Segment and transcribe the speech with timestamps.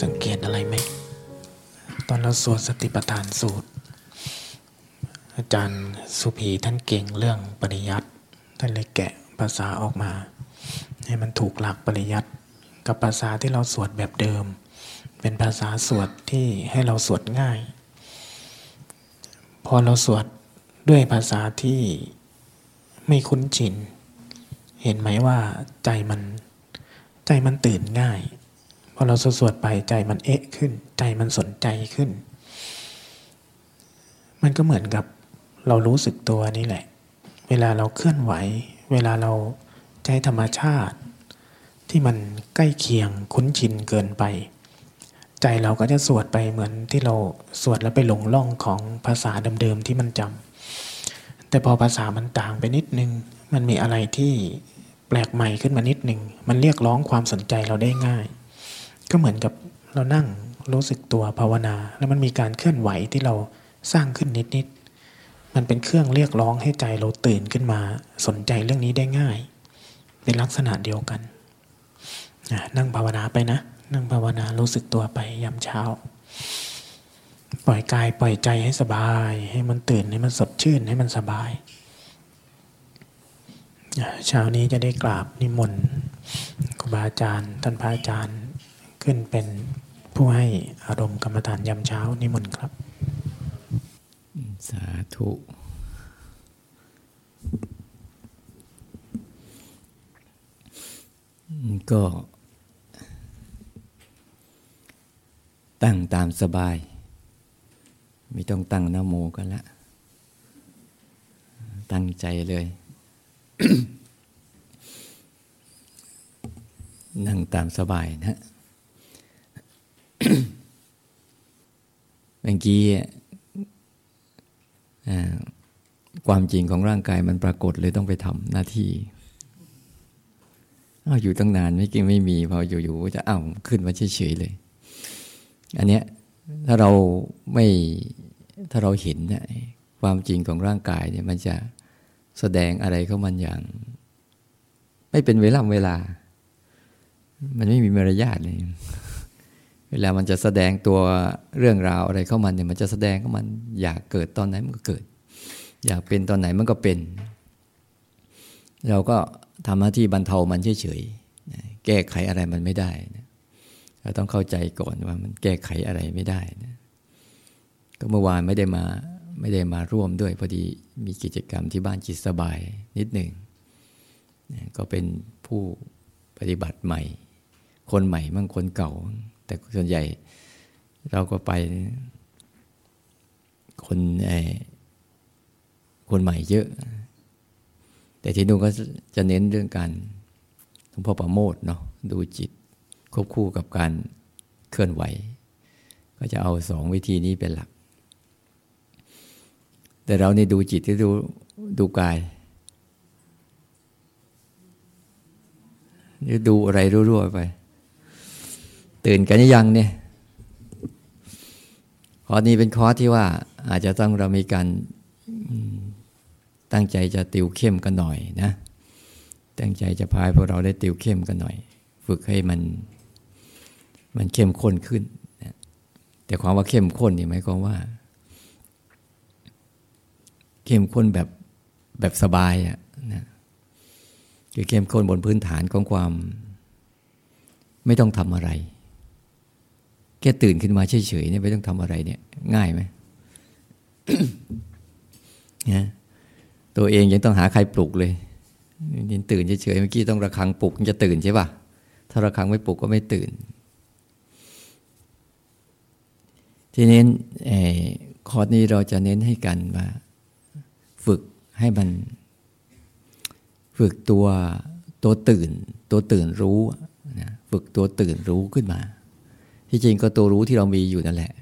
[0.00, 0.74] สังเกตอะไรไหม
[2.08, 3.68] ตอนเราสวดสติปัฏฐานสูตร
[5.36, 5.82] อาจารย์
[6.18, 8.08] สุภีท่านเก่งเรื่องปริยัติ
[8.58, 10.10] ท่านเลยแกะภาษาออกมา
[11.06, 12.28] ให้มันถูกหลักปริยัติ
[12.86, 14.44] กับภาษาที่เราสวดแบบเดิม
[15.20, 17.58] เป็นภาษาสวดที่ให้เราสวดง่าย
[19.66, 20.24] พอเราสวด
[20.90, 21.80] ด้วยภาษาที่
[23.08, 23.74] ไม่คุ้นชิน
[24.82, 25.38] เห็นไหมว่า
[25.84, 26.20] ใจมัน
[27.26, 28.20] ใจมันตื่นง่าย
[28.94, 32.10] พอเราสวดไปใจมันเอะขึ้น ใจมันสนใจขึ้น
[34.42, 35.04] มันก็เหมือนกับ
[35.68, 36.84] เรารู้สึกตัวนี่แหละ
[37.48, 38.32] เวลาเราเคลื่อนไหว
[38.92, 39.32] เวลาเรา
[40.04, 40.96] ใจธรรมชาติ
[41.90, 42.16] ที่มัน
[42.54, 44.24] ใกล้เคียงคุ้นชินเกินไป
[45.42, 47.14] ใจเราก็จะสวดไปเหมือนที่เรา
[47.62, 53.10] สวดแล้วไปหลงล่องของภาษาเดิมๆที่มันจำแต่พอภาษามันต่างไปนิดนึง
[53.52, 54.32] มันมีอะไรที่
[55.08, 58.26] แปลกใหม่ขึ้นมานิดนึง มันเรียกร้องความสนใจเราได้ง่าย
[59.10, 59.52] ก็เหมือนกับ
[59.94, 60.26] เรานั่ง
[60.72, 63.34] รู้สึกตัวภาวนา แล้วมันมีการเคลื่อนไหวที่เรา
[63.92, 67.80] สร้างขึ้นนิดๆมันเป็นเครื่องเรียกร้องให้ใจเราตื่นขึ้นมา
[68.26, 69.36] สนใจเรื่องนี้ได้ง่าย
[70.24, 71.20] เป็นลักษณะเดียวกัน
[72.76, 73.58] นั่งภาวนาไปนะ
[73.94, 75.80] นั่งภาวนารู้สึกตัวไปยามเช้า
[77.66, 81.50] ปล่อยกายปล่อยใจให้สบาย ให้มันตื่นให้มันสดชื่นให้มันสบาย
[84.26, 85.84] เช้านี้จะได้กราบนิมนต์
[86.80, 88.38] ครูบาอาจารย์ ท่านพระอาจารย์
[89.02, 89.46] ขึ้นเป็น
[90.14, 90.46] ผู้ให้
[90.86, 92.70] อารมณ์กรรมฐานยามเช้านิมนต์ครับ
[94.68, 95.28] สาธุ
[101.90, 102.02] ก็
[105.82, 106.76] ตั้งตามสบาย
[108.32, 109.62] ไม่ต้องตั้งนโมกันละ
[111.92, 112.66] ตั้งใจเลย
[117.26, 118.38] นั่งตามสบายนะ
[122.42, 122.82] เมื่อกี้
[126.26, 128.90] ความจริงของร่างกายมันปรากฏเลยต้องไปทำหน้าที่
[131.06, 134.52] อ้าวอยู่ตั้งนานไม่กินไม่มีพออยู่ๆจะอ้าวขึ้นมาเฉยๆเลย
[135.78, 136.02] อันเนี้ย
[136.66, 136.90] ถ้าเรา
[137.54, 137.66] ไม่
[138.70, 139.44] ถ้าเราเห็นนะ
[140.00, 141.54] ความจริงของร่างกายเนี่ยมันจะ
[142.38, 143.60] แสดงอะไรเข้ามันอย่าง
[145.10, 145.96] ไม่เป็นเวลาเวลา
[147.58, 148.54] มันไม่มีมารยาทเลย
[149.92, 150.98] เวลามันจะแสดงตัว
[151.58, 153.46] เรื่องราวอะไรเข้ามันเนี่ยมันจะแสดงเข้ามัน
[153.82, 155.02] อยากเกิดตอนไหนมันก็เกิด
[155.86, 156.98] อยากเป็นตอนไหนมันก็เป็น
[158.88, 159.16] เราก็
[159.66, 163.26] ทำหน้าที่บรรเทามันเฉยๆแก้ไขอะไรมันไม่ได้นะ
[164.02, 166.74] เราต้องเข้าใจก่อนว่ามันแก้ไขอะไรไม่ได้นะ
[167.98, 168.84] ก็เมื่อวานไม่ได้มา
[169.40, 170.64] ไม่ได้มาร่วมด้วยพอดี
[171.04, 172.58] มีกิจกรรมที่บ้านจิตสบาย
[172.98, 173.30] นิดหนึ่ง
[174.76, 175.04] ก็เป็น
[175.46, 175.62] ผู้
[176.38, 177.02] ปฏิบัติใหม่
[177.90, 178.92] คนใหม่มั่งคนเก่า
[179.52, 180.02] แต่ส่วนใหญ่
[181.10, 181.52] เราก็ไป
[183.86, 183.98] คน
[186.10, 186.66] คนใหม่เยอะ
[188.20, 188.68] แต่ที่นู่นก็
[189.16, 189.90] จะเน้นเรื่องการ
[190.90, 191.80] หลวงพ่อประโมทเนาะ
[192.10, 192.50] ดูจิต
[193.12, 193.92] ควบคู่กับการ
[194.70, 195.02] เคลื่อนไหว
[196.18, 197.68] ก็จะเอาสองวิธีนี้เป็นหลัก
[200.04, 201.10] แต่เราเนี่ดูจิตที่ดู
[201.78, 202.16] ดูกาย
[206.26, 207.40] นี่ดูอะไรรั่วๆไป
[209.06, 209.90] ตื่นกันยังเนี่ย
[212.26, 213.24] คอร์สนี้เป็นคอร์สที่ว่า
[213.68, 214.66] อาจจะต้องเรามีการ
[216.72, 218.50] ตั้งใจจะติวเข้มกันหน่อยนะ
[219.60, 221.56] ตั้งใจจะพายพวกเราได้ติวเข้มกันหน่อย
[222.06, 222.60] ฝึกให้มัน
[224.16, 225.02] มันเข้มข้นขึ้น
[225.42, 225.54] นะ
[226.26, 227.76] แต่ความว่าเข้มข้นนี่หมายความว่า
[230.66, 231.28] เข้มข้นแบบ
[232.00, 232.78] แบบสบายอะ
[233.12, 233.24] นะ
[234.54, 236.12] คือเข้มข้นบนพื้นฐานของความ
[237.86, 238.50] ไม่ต้องทำอะไร
[240.22, 242.18] แค่ตื่นขึ้นมาเฉยๆเนี่ยไม่ต้องทำอะไรเนี่ย
[242.54, 242.80] ง่ายไหม
[245.72, 245.84] นะ
[246.76, 248.12] ตัวเองยังต้องหาใครปลุกเลย
[249.10, 251.46] ยินตื่นเฉยๆเมื่อกี้ต้องระคังปลุกจะตื่นใช่ป่ะ
[252.10, 253.30] ถ้าระคังไม่ปลุกก็ไม่ตื่น
[256.74, 257.00] ทีนี้
[258.28, 259.86] คอร์สนี้เราจะเน้นให้กันว่า
[261.06, 261.20] ฝึก
[261.58, 261.88] ให้มัน
[263.78, 264.26] ฝึกตัว
[265.04, 265.50] ตัวตื่น
[265.90, 266.60] ตัวตื่นรู้
[267.20, 268.80] นะฝึกตัวตื่นรู้ขึ้นมา
[269.74, 271.32] ที่จริงก็ตัวรู้ที่เรามีอยู่นั่นแหละ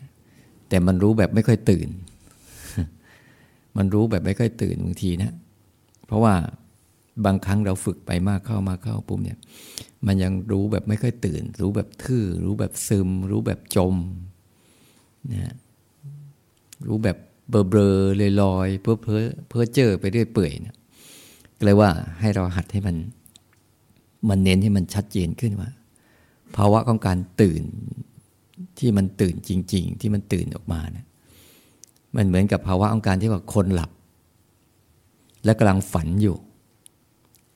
[0.68, 1.88] แต่มันรู้แบบไม่ค่อยตื่น
[3.76, 5.32] มันรู้แบบไม่ค่อยตื่นบางทีนะ
[6.06, 6.34] เพราะว่า
[7.24, 9.38] บางครั้งเราฝึกไปมากเข้ามากเข้าปุ๊บเนี่ย
[10.06, 13.96] มันยังรู้แบบไม่ค่อยตื่น รู้แบบทื่อ รู้แบบซึม รู้แบบจม
[15.32, 15.54] นะ
[16.86, 17.16] รู้แบบ
[17.50, 17.80] เบลอเบล
[18.26, 20.74] อยลอยเพ้อเพ้อเพ้อเจอไปเรื่อยเปื่อยนะ
[21.56, 21.90] ก็เลยว่า
[22.20, 22.96] ให้เราหัดให้มัน
[24.28, 25.70] มันเน้นให้มันชัดเจนขึ้นว่า
[26.56, 27.62] ภาวะของการตื่น
[28.78, 31.04] ที่มันตื่นจริง ๆ ที่มันตื่นออกมานะ
[32.16, 33.90] มันเหมือนกับภาวะของการที่ว่าคนหลับ
[35.44, 36.36] และกำลังฝันอยู่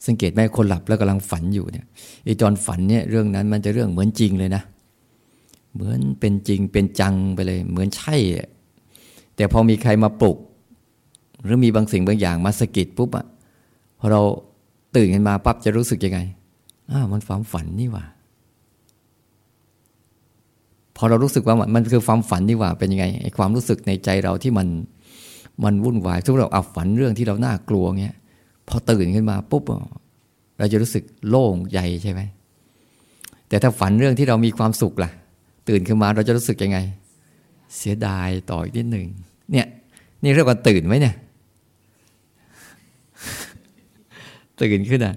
[0.06, 1.86] สังเกตไหมคนหลับแล้วกำลังฝันอยู่เนี่ย
[2.24, 4.62] ไอ้ตอนฝันเนี่ยเรื่องนั้นมันจะเรื่องเหมือนจริงเลยนะ
[5.74, 8.16] เหมือนเป็นจริงเป็นจังไปเลย เหมือนใช่
[9.36, 10.38] แต่พอมีใครมาปลุก
[11.44, 13.26] หรือมีบางสิ่งบางอย่างมาสะกิดปุ๊บอะ
[13.98, 14.22] พอเรา
[14.96, 16.20] ตื่นขึ้นมาปั๊บจะรู้สึกยังไง
[16.90, 18.04] อ้าวมันความฝันนี่ว่า
[20.96, 24.69] พอเรารู้สึกว่ามันคือความฝันนี่ว่าเป็นยังไงไอ้ความรู้สึกในใจเราที่มัน
[25.64, 28.17] มันวุ่นวายทุกเราอับฝันเรื่องที่เราน่ากลัวเงี้ย
[28.69, 29.62] พอตื่นขึ้นมาปุ๊บ
[30.58, 32.20] เราจะรู้สึกโล่งใจใช่ไหม
[33.49, 35.11] แต่ถ้าฝันเรื่องที่เรามีความสุขล่ะ
[35.69, 36.79] ตื่นขึ้นมาเราจะรู้สึกยังไง
[37.76, 39.06] เสียดายต่ออีกนิดหนึ่ง
[39.52, 39.67] เนี่ย
[40.23, 41.14] นี่เรียกว่าตื่นไหมเนี่ย
[44.62, 45.14] ตื่นขึ้นอะ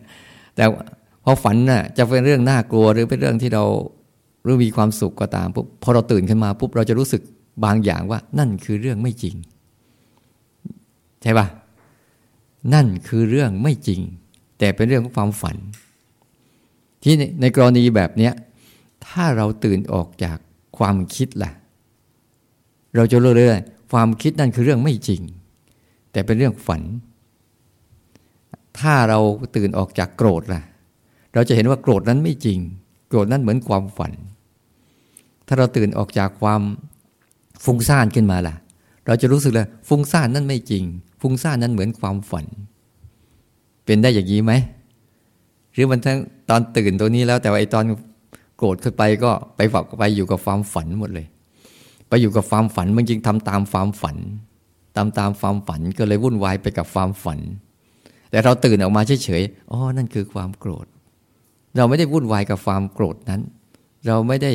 [0.56, 0.64] แต่
[1.24, 3.64] พอฝันน่ะจะเป็นเรื่องน่ากลัวหรือเป็นเรื่องที่เรา
[4.48, 7.22] หรือมีความสุขก็ตามปุ๊บพอเราตื่นขึ้นมาปุ๊บเราจะรู้สึก
[7.66, 9.36] บางอย่างว่า นั่นคือเรื่องไม่จริง
[11.22, 11.48] ใช่ปะ
[12.74, 14.02] นั่นคือเรื่องไม่จริง
[14.60, 15.56] แต่เป็นเรื่องของความฝัน
[17.04, 18.34] ที่ในกรณีแบบเนี้ย
[19.08, 20.38] ถ้าเราตื่นออกจาก
[20.78, 21.52] ความคิดล่ะ
[22.96, 23.62] เราจะรู้เลย
[23.92, 25.22] ความคิดนั่นคือเรื่องไม่จริง
[26.12, 26.82] แต่เป็นเรื่องฝัน
[28.80, 29.20] ถ้าเรา
[29.56, 30.62] ตื่นออกจากโกรธล่ะ
[31.34, 32.60] เราจะเห็นว่าโกรธนั้นไม่จริง
[33.10, 34.12] โกรธนั้นเหมือนความฝัน
[35.48, 36.62] ถ้าเราตื่นออกจากความ
[37.64, 38.56] ฟุ้งซ่านขึ้นมาล่ะ
[39.06, 40.84] เราจะรู้สึกเลยฟุ้งซ่านนั้นไม่จริง
[41.22, 42.46] ฟุ้งซ่านนั้นเหมือนความฝัน
[43.86, 44.54] เป็นได้อย่างนี้ไหม
[45.74, 47.86] หรือมันทั้งตอนตื่นตัวนี้แล้ว แต่ว่าไอ้ตอน
[48.58, 51.28] โกรธขึ้นไปก็ไปฝักไปอยู่กับความฝันหมดเลย
[52.08, 54.18] ไปอยู่กับความฝันมันจริงทำตามความฝัน
[54.96, 57.40] ตามตามความฝันก็เลยวุ่นวายไปกับความฝัน
[58.32, 60.86] แต่เราตื่นออกมาเฉยๆอ๋อนั่นคือความโกรธ
[61.76, 63.42] เราไม่ได้วุ่นวายกับความโกรธนั้น
[64.06, 64.54] เราไม่ได้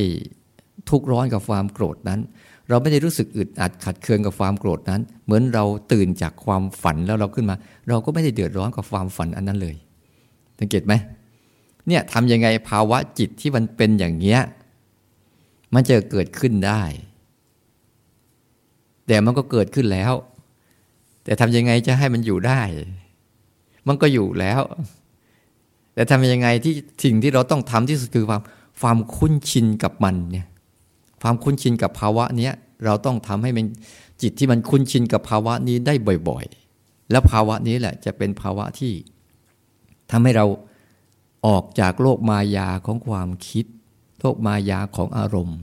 [0.91, 2.21] ทุกข์ร้อนกับความโกรธนั้น
[2.69, 7.57] เราไม่ได้รู้สึกอึดอัดขัดเคืองกับความโกรธนั้น เหมือนเราตื่นจากความฝันแล้วเราขึ้นมา
[7.89, 9.77] เราก็ไม่ได้เดือดร้อนกับความฝันอันนั้นเลย
[10.59, 10.95] สังเกตไหม
[11.87, 14.41] เนี่ยทำยังไงภาวะจิตที่มันเป็นอย่างเงี้ย
[15.75, 16.83] มันจะเกิดขึ้นได้
[19.07, 20.13] แต่มันก็เกิดขึ้นแล้ว
[21.25, 22.61] แต่ทำยังไงจะให้มันอยู่ได้
[23.89, 24.63] มันก็อยู่แล้ว
[25.95, 26.75] แต่ทำยังไงที่
[27.05, 28.43] สิ่งที่เราต้องทำที่สุดคือความ
[28.81, 30.47] ความคุ้นชินกับมันเนี่ย
[31.23, 32.53] ความคุ้นชินกับภาวะเนี้ย
[32.85, 33.67] เราต้องทำให้มัน
[34.23, 35.95] จิตที่มันคุ้นชินกับภาวะนี้ได้
[36.29, 38.93] บ่อยๆ แล้วภาวะนี้แหละจะเป็นภาวะที่
[40.11, 40.47] ทำให้เรา
[41.47, 43.65] ออกจากโลกมายาของความคิด
[44.21, 45.59] โลกมายาของอารมณ์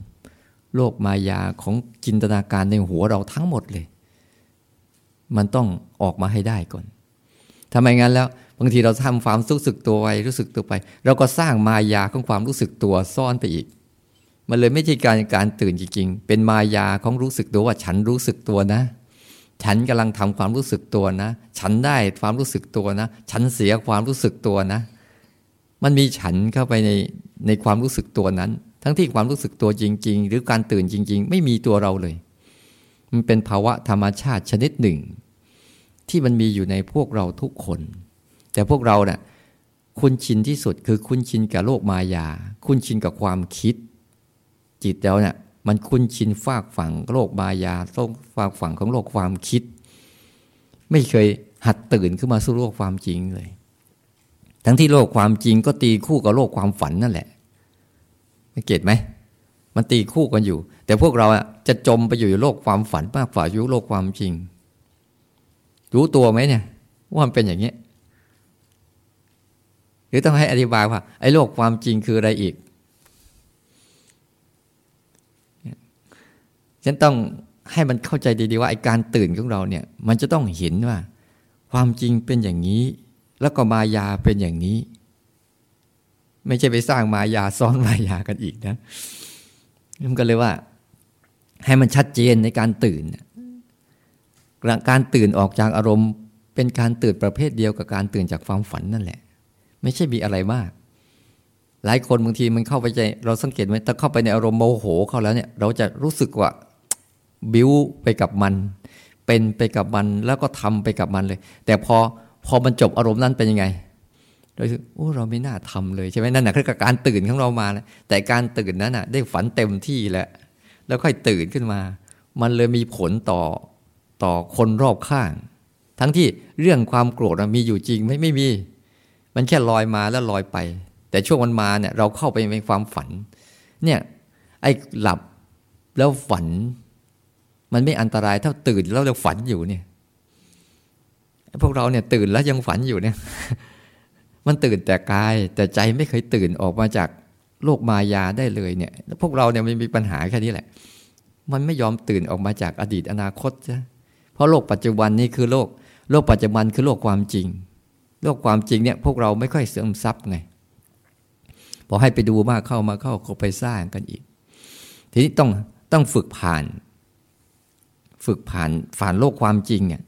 [0.76, 1.74] โลกมายาของ
[2.04, 3.86] จินตนาการในหัวเราทั้งหมดเลย
[5.36, 5.68] มันต้อง
[6.02, 6.84] ออกมาให้ได้ก่อน
[7.72, 8.28] ทำไมงั้นแล้ว
[8.58, 10.72] บางทีเราทำความรู้สึกตัวไปรู้สึกตัวไป
[11.04, 13.66] เราก็สร้างมายาของความรู้สึกตัวซ่อนไปอีก
[14.50, 18.82] มันเลยไม่ใช่การการตื่นจริงๆ เป็นมายาของรู้สึกตัวว่าฉันรู้สึกตัวนะ
[19.64, 24.80] ฉันกำลังทำความรู้สึกตัวนะ ฉันได้ความรู้สึกตัวนะ ฉันเสียความรู้สึกตัวนะ
[25.82, 26.90] มันมีฉันเข้าไปใน
[27.46, 28.50] ในความรู้สึกตัวนั้น
[28.82, 32.14] ทั้งที่ความรู้สึกตัวจริง ๆ หรือการตื่นจริง ๆ ไม่มีตัวเราเลย
[33.12, 34.98] มันเป็นภาวะธรรมชาติชนิดหนึ่ง
[36.08, 37.80] ที่มันมีอยู่ในพวกเราทุกคน
[38.52, 39.18] แต่พวกเราเนะ่ย
[39.98, 42.26] คุ้นชินที่สุดคือคุ้นชินกับโลกมายา
[42.64, 43.74] คุ้นชินกับความคิด
[44.84, 49.62] จิตเราเนะ่ยมันคุ้นชินฝากฝั่งโลกมายาโลกฝากฝั่งของโลกความคิด
[50.90, 51.26] ไม่เคย
[51.66, 53.48] หัดตื่นขึ้นมาสู่โลกความจริงเลย
[54.64, 57.28] ทั้งที่โลกความจริงก็ตีคู่กับโลกความฝันนั่นแหละ
[58.52, 58.92] ไม่เก็ตไหม
[59.74, 61.26] มันตีคู่กันอยู่ แต่พวกเรา
[61.68, 64.32] จะจมไปอยู่โลกความฝันมากกว่าอยู่โลกความจริง
[65.94, 66.62] รู้ตัวไหมเนี่ย
[67.14, 67.72] ว่ามันเป็นอย่างนี้
[70.08, 72.54] หรือต้องให้อธิบายว่าไอ้โลกความจริงคืออะไรอีก
[76.84, 77.14] ฉันต้อง
[77.72, 80.98] ให้มันเข้าใจดีๆว่าไอการตื่นของเราเนี่ย มันจะต้องเห็นว่า
[81.72, 82.82] ความจริงเป็นอย่างนี้
[83.40, 84.78] แล้วก็มายาเป็นอย่างนี้
[86.46, 88.76] ไม่ใช่ไปสร้างมายาซ้อนมายากันอีกนะ
[90.08, 90.52] มันก็เลยว่า
[91.64, 93.02] ให้มันชัดเจนในการตื่น
[94.90, 96.10] การตื่นออกจากอารมณ์
[96.54, 99.18] เป็นการตื่นประเภทเดียวกับการตื่นจากความฝันนั่นแหละ
[99.82, 100.70] ไม่ใช่มีอะไรมาก
[101.84, 106.50] หลายคนบางทีมันเข้าไปใจ เราสังเกตไหมถ้าเข้าไปในอารมณ์โมโหเข้าแล้วเนี่ย เราจะรู้สึกว่า
[107.54, 107.70] บิ้ว
[108.02, 108.54] ไปกับมัน
[109.26, 111.96] เป็นไปกับมันแล้วก็ทำไปกับมันเลย แต่พอ
[112.46, 113.64] พอมันจบอารมณ์นั้นเป็นยังไง
[114.54, 120.28] เราสึกโอ้เราไม่น่าทำเลยใช่ไหมนั่นแหะคือการตื่นของเรามาแล้วแต่การตื่นนั้นน่ะ ได้ฝันเต็มที่แล้ว
[120.86, 121.80] แล้วค่อยตื่นขึ้นมา
[122.40, 123.42] มันเลยมีผลต่อ
[124.22, 125.32] ต่อคนรอบข้าง
[126.00, 126.26] ทั้งที่
[126.60, 128.48] เรื่องความโกรธมีอยู่จริงไม่ไม่มี
[129.34, 130.56] มันแค่ลอยมาแล้วลอยไป
[131.10, 133.08] แต่ช่วงมันมาเนี่ยเราเข้าไปในความฝัน
[133.84, 133.98] เนี่ย
[134.62, 134.70] ไอ้
[135.00, 135.20] หลับ
[135.98, 136.46] แล้วฝัน
[137.72, 139.82] มันไม่อันตรายถ้าตื่นแล้วเราฝันอยู่เนี่ย
[141.62, 143.16] พวกเราเนี่ยตื่นแล้วยังฝันอยู่เนี่ย
[144.46, 147.08] มันตื่นแต่กาย แต่ใจไม่เคยตื่นออกมาจาก
[147.64, 150.66] โลกมายาได้เลยเนี่ย พวกเราเนี่ยมันมีปัญหาแค่นี้แหละ
[151.52, 153.78] มันไม่ยอมตื่นออกมาจากอดีตอนาคตจ้ะ
[154.34, 155.68] เพราะโลกปัจจุบันนี่คือโลก
[156.10, 157.46] โลกปัจจุบันคือโลกความจริง
[158.24, 160.36] โลกความจริงเนี่ย พวกเราไม่ค่อยเสื่อมซับไง
[161.88, 164.22] พอให้ไปดูมากเข้ามาเข้าก็ไปสร้างกันอีก
[165.12, 165.48] ทีนี้ต้อง
[165.92, 166.64] ต้องฝึกผ่าน
[168.26, 170.02] ฝึกผ่านผ่านโลกความจริงเนี่ย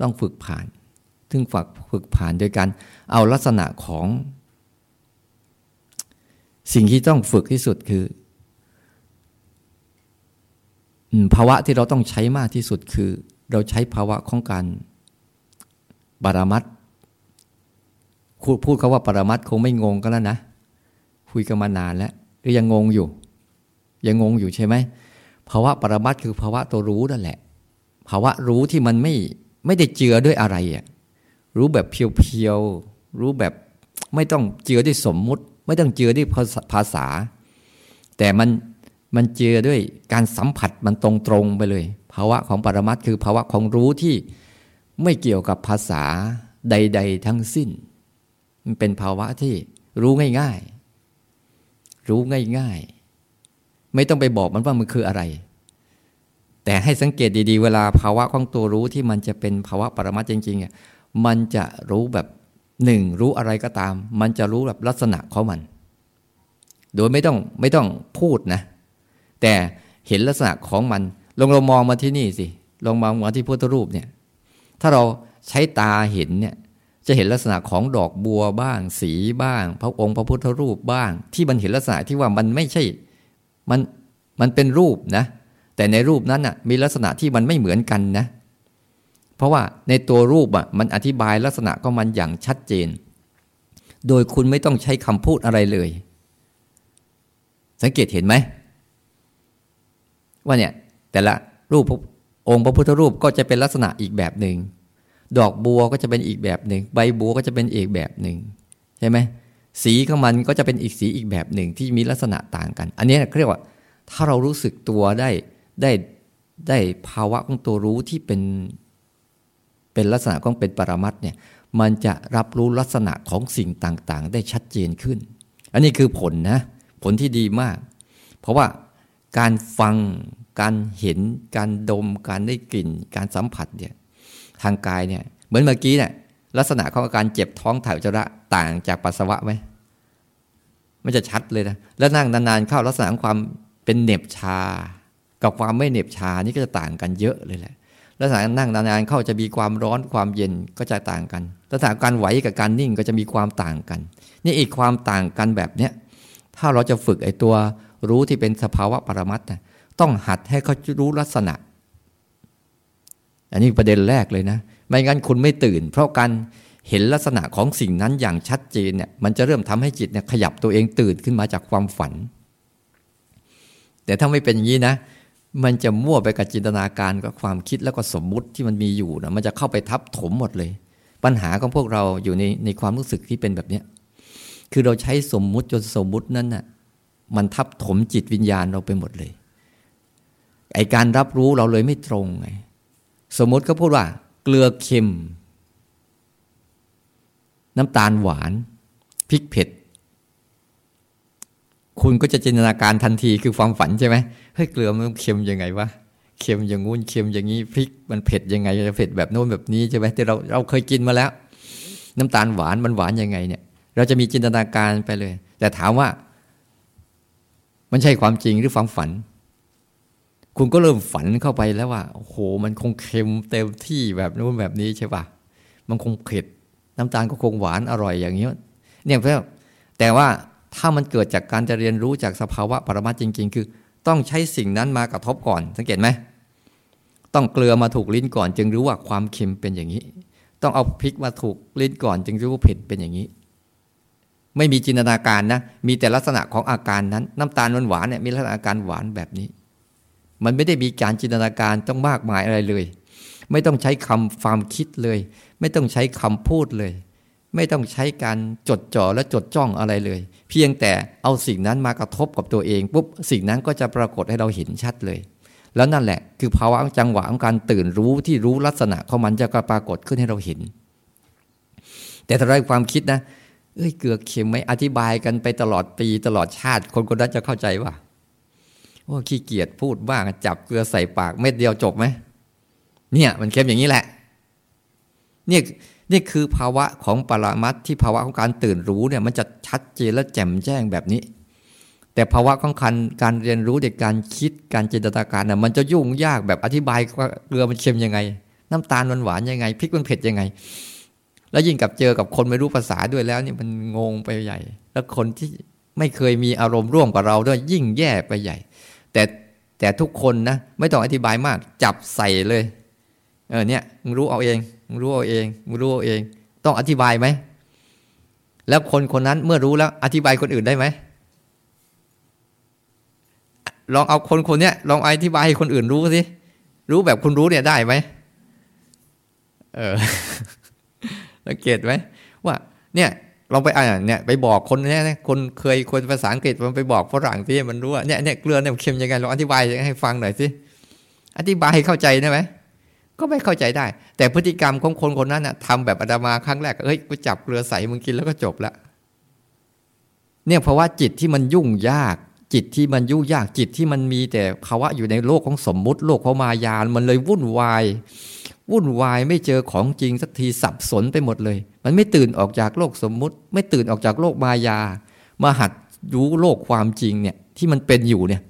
[0.00, 0.64] ต้องฝึกผ่าน
[1.30, 2.68] ถึงฝึกฝึกผ่านโดยการ
[3.12, 4.06] เอาลักษณะของ
[6.74, 8.04] สิ่งที่ต้องฝึกที่สุดคือ
[11.34, 13.10] ภาวะที่เราต้องใช้มากที่สุดคือ
[13.52, 14.64] เราใช้ภาวะของการ
[16.24, 16.62] บารามัด
[18.64, 20.38] พูดเขาว่าปรมัตคงไม่งงกันแล้วนะ
[21.30, 23.06] คุยกันมานานแล้วหรือยังงงอยู่
[24.06, 24.74] ยังงงอยู่ใช่ไหม
[25.50, 27.38] ภาวะปรมัตคือภาวะตัวรู้นั่นแหละ
[28.08, 29.14] ภาวะรู้ที่มันไม่
[29.66, 30.84] ไม่ได้เจือด้วยอะไรอะ
[31.56, 33.52] รู้แบบเพียวๆรู้แบบ
[34.14, 36.26] ไม่ต้องเจือด้วยสมมุติ ไม่ต้องเจือด้วย
[36.72, 37.06] ภาษา
[38.18, 38.48] แต่มัน
[39.16, 39.80] มันเจือด้วย
[40.12, 41.84] การสัมผัสมันตรงๆไปเลย
[42.14, 44.14] ภาวะของปรมัตคือภาวะของรู้ที่
[45.02, 46.02] ไม่เกี่ยวกับภาษา
[46.70, 47.68] ใด ๆ ทั้งสิ้น
[48.64, 49.54] มันเป็นภาวะที่
[50.02, 50.58] รู้ง่าย
[51.34, 52.20] ๆ รู้
[52.58, 52.95] ง่าย ๆ
[53.96, 55.22] ไม่ต้องไปบอกมันว่ามันคืออะไร
[56.64, 60.72] แต่ให้สังเกตดีๆ เวลาภาวะของตัวรู้ที่มันจะเป็นภาวะปรมัตจริงๆอะ
[61.24, 62.26] มันจะรู้แบบ
[62.84, 65.60] หนึ่งรู้อะไรก็ตาม มันจะรู้แบบลักษณะของมัน
[66.96, 67.86] โดยไม่ต้องไม่ต้อง
[68.18, 68.60] พูดนะ
[69.42, 69.52] แต่
[70.08, 71.02] เห็นลักษณะของมัน
[71.38, 72.46] ลองเรามองมาที่นี่สิ
[72.84, 74.06] ลองมองมาที่พุทธรูปเนี่ย
[74.80, 75.02] ถ้าเรา
[75.48, 76.54] ใช้ตาเห็นเนี่ย
[77.06, 79.12] จะเห็นลักษณะของดอกบัวบ้าง สี
[79.42, 82.82] บ้าง พระองค์พระพุทธรูปบ้าง ที่มันเห็นลักษณะที่ว่ามันไม่ใช่
[83.70, 83.80] มัน
[84.40, 85.24] มันเป็นรูปนะ
[85.76, 88.24] แต่ในรูปนั้นอะมีลักษณะที่มันไม่เหมือนกันนะ
[89.36, 92.88] เพราะว่าในตัวรูปอะมันอธิบายลักษณะก็มันอย่างชัดเจน
[94.08, 95.88] โดยคุณไม่ต้องใช้คำพูดอะไรเลย
[97.82, 98.34] สังเกตเห็นไหม
[100.46, 100.72] ว่าเนี่ย
[101.12, 101.34] แต่ละ
[101.72, 101.84] รูป
[102.48, 104.56] องค์พระพุทธรูปก็จะเป็นลักษณะอีกแบบหนึ่ง
[105.38, 108.36] ดอกบัวก็จะเป็นอีกแบบหนึ่งใบบัวก็จะเป็นอีกแบบหนึ่ง
[109.00, 109.18] ใช่ไหม
[109.82, 113.60] สีของมันก็จะเป็นอีกสีอีกแบบหนึ่งที่มีลักษณะต่างกัน อันนี้เรียกว่า
[114.10, 115.30] ถ้าเรารู้สึกตัวได้
[115.82, 115.92] ได้
[116.68, 116.78] ได้
[117.08, 118.40] ภาวะของตัวรู้ที่เป็น
[119.94, 121.36] เป็นลักษณะของเป็นปรมัตเนี่ย
[121.80, 125.18] มันจะรับรู้ลักษณะของสิ่งต่างๆ ได้ชัดเจนขึ้น
[125.72, 126.60] อันนี้คือผลนะ
[127.02, 127.76] ผลที่ดีมาก
[128.40, 128.66] เพราะว่า
[129.38, 129.96] การฟัง
[130.60, 131.18] การเห็น
[131.56, 133.92] การดม การได้กลิ่น การสัมผัสเนี่ย
[134.62, 136.12] ทางกายเนี่ยเหมือนเมื่อกี้เนี่ย
[136.58, 139.52] ลักษณะของอาการเจ็บท้องถ่ายอุจจาระต่างจากปัสสาวะไหม
[141.06, 143.38] มันจะชัดเลยนะแล้วนั่งนานๆเข้าลักษณะของความ
[143.84, 144.60] เป็นเหน็บชา
[145.42, 147.74] กับความไม่เหน็บชานี่ก็จะต่างกันเยอะเลยแหละ
[148.20, 154.00] ลักษณะนั่งนานๆเข้าจะมีความร้อนความเย็นก็จะต่างกันลักษณะการไหวกับการนิ่งก็จะมีความต่างกัน
[154.44, 155.92] นี่อีกความต่างกันแบบเนี้ย
[156.56, 157.54] ถ้าเราจะฝึกไอ้ตัว
[158.08, 159.60] รู้ที่เป็นสภาวะปรมัตนะ
[160.00, 161.54] ต้องหัดให้เขารู้ลักษณะ
[163.52, 164.58] อันนี้ประเด็นแรกเลยนะ
[164.88, 166.30] ไม่งั้นคุณไม่ตื่น เพราะการ
[166.88, 172.12] เห็นลักษณะของสิ่งนั้นอย่างชัดเจนเนี่ยมันจะเริ่มทำให้จิตเนี่ยขยับตัวเองตื่นขึ้นมาจากความฝัน
[174.04, 174.94] แต่ถ้าไม่เป็นอย่างนี้นะ
[175.64, 180.70] มันจะมั่วไปกับจินตนาการกับความคิดแล้วก็สมมุติที่มันมีอยู่นะมันจะเข้าไปทับถมหมดเลย
[181.24, 183.82] ปัญหาของพวกเราอยู่ในในความรู้สึกที่เป็นแบบเนี้ย
[184.72, 186.64] คือเราใช้สมมุติจนสมมุตินั้นน่ะ
[187.36, 189.30] มันทับถมจิตวิญญาณเราไปหมดเลย
[190.74, 192.48] ไอการรับรู้เราเลยไม่ตรงไง
[193.38, 194.04] สมมติก็พูดว่า
[194.44, 195.08] เกลือเค็ม
[197.76, 198.52] น้ำตาลหวาน
[199.28, 199.68] พริกเผ็ด
[202.00, 204.16] คุณก็จะจินตนาการทันทีคือความฝันใช่ไหม
[204.54, 205.86] เฮ้ยเกลือมันเค็มยังไงวะ
[206.40, 211.30] เค็มอย่างงู้นเค็มอย่างนี้พริกมันเผ็ดยังไงจะเผ็ดแบบโน้นแบบนี้ใช่ไหมที่เราเราเคยกินมาแล้ว
[212.18, 213.62] น้ำตาลหวานมันหวานยังไงเนี่ย
[213.96, 216.08] เราจะมีจินตนาการไปเลย แต่ถามว่า
[217.92, 219.10] มันใช่ความจริงหรือความฝัน
[220.56, 225.22] คุณก็เริ่มฝันเข้าไปแล้วว่าโอ้โห มันคงเค็มเต็มที่แบบนู้นแบบนี้ใช่ปะ
[225.88, 226.44] มันคงเผ็ด
[226.98, 228.46] น้ำตาลก็คงหวานอร่อยอย่างนี้
[229.06, 229.38] เนี่ยเพื่อ
[229.98, 230.26] แต่ว่า
[230.76, 233.66] ถ้ามันเกิดจากการจะเรียนรู้จากสภาวะปรมาจริง ๆ คือ
[234.06, 236.08] ต้องใช้สิ่งนั้นมากระทบก่อน สังเกตไหม
[237.34, 240.02] ต้องเกลือมาถูกลิ้นก่อน จึงรู้ว่าความเค็มเป็นอย่างนี้
[240.62, 243.26] ต้องเอาพริกมาถูกลิ้นก่อน จึงรู้ว่าเผ็ดเป็นอย่างนี้
[244.56, 249.46] ไม่มีจินตนาการนะ มีแต่ลักษณะของอาการนั้น น้ำตาลหวานเนี่ยมีลักษณะอาการหวานแบบนี้
[250.44, 252.84] มันไม่ได้มีการจินตนาการต้องมากมายอะไรเลย
[253.52, 255.18] ไม่ต้องใช้คำความคิดเลย
[255.60, 256.92] ไม่ต้องใช้คำพูดเลย
[257.54, 258.38] ไม่ต้องใช้การ
[258.68, 265.18] จดจ่อและจดจ้องอะไรเลย เพียงแต่เอาสิ่งนั้นมากระทบกับตัวเองปุ๊บสิ่งนั้นก็จะปรากฏให้เราเห็นชัดเลย
[265.76, 270.60] แล้วนั่นแหละคือภาวะจังหวะของการตื่นรู้ที่รู้ลักษณะของมันจะก็ปรากฏขึ้นให้เราเห็น
[272.26, 273.20] แต่ถ้าเราความคิดนะ
[273.76, 277.92] เอ้ยเกือเค็มไหมอธิบายกันไปตลอดปีตลอดชาติ คนคนนั้นจะเข้าใจว่า
[279.04, 282.04] โอ้ขี้เกียจพูดบ้างจับเกลือใส่ปากเม็ดเดียวจบไหม
[283.14, 284.04] เนี่ยมันเค็มอย่างนี้แหละ
[285.48, 285.62] เนี่ย
[286.12, 291.20] นี่คือภาวะของปรามัดที่ภาวะของการตื่นรู้เนี่ยมันจะชัดเจนและแจ่มแจ้งแบบนี้
[292.14, 298.18] แต่ภาวะของการการเรียนรู้ในการคิดการจินตนาการน่ะมันจะยุ่งยากแบบอธิบายว่าเกลือมันเค็มยังไง
[298.70, 300.42] น้ำตาลมันหวานยังไงพริกมันเผ็ดยังไง
[301.52, 304.58] แล้วยิ่งกับเจอกับคนไม่รู้ภาษาด้วยแล้วนี่มันงงไปใหญ่
[304.92, 305.48] แล้วคนที่
[305.98, 308.56] ไม่เคยมีอารมณ์ร่วมกับเราด้วยยิ่งแย่ไปใหญ่
[309.12, 309.22] แต่
[309.78, 312.62] แต่ทุกคนนะไม่ต้องอธิบายมากจับใส่เลย
[313.50, 316.20] เออเนี่ยมึงรู้เอาเองมึงรู้เอาเองมึงรู้เอาเอง
[316.64, 317.26] ต้องอธิบายไหม
[318.68, 320.84] แล้วคนคนนั้นเมื่อรู้แล้ว อธิบายคนอื่นได้ไหม
[323.94, 326.22] ลองเอาคนคนนี้ลองอธิบายให้คนอื่นรู้สิ
[326.90, 327.94] รู้แบบคุณรู้เนี่ยได้ไหม
[329.76, 329.94] เออ
[331.46, 331.92] สังเกตไหม
[332.46, 332.54] ว่า
[332.96, 333.10] เนี่ย
[333.52, 340.46] ลองไปอ่านเนี่ยไปบอกคนเนี้ยคนเคยคนภาษาอังกฤษมันไปบอกฝรั่งที่มันรู้ว่าเนี่ยเนี่ยเกลือเนี่ยเค็มยังไงลองอธิบายให้ฟังหน่อยสิ
[341.38, 342.38] อธิบายให้เข้าใจได้ไหม
[343.18, 348.72] ก็ไม่เข้าใจได้ แต่พฤติกรรมของคนคนนั้นนะทำแบบอาดามาครั้งแรกเอ้ยกูจับเกลือใส่มึงกินแล้วก็จบละ
[350.46, 352.16] เนี่ยเพราะว่าจิตที่มันยุ่งยาก
[352.54, 357.84] จิตที่มันยุ่งยากจิตที่มันมีแต่ภาวะอยู่ในโลกของสมมุติ โลกของมายา มันเลยวุ่นวาย
[358.70, 364.78] วุ่นวายไม่เจอของจริงสักทีสับสนไปหมดเลย มันไม่ตื่นออกจากโลกสมมุติ ไม่ตื่นออกจากโลกมายา
[365.42, 365.70] มาหัด
[366.14, 368.42] รู้โลกความจริงเนี่ยที่มันเป็นอยู่เนี่ย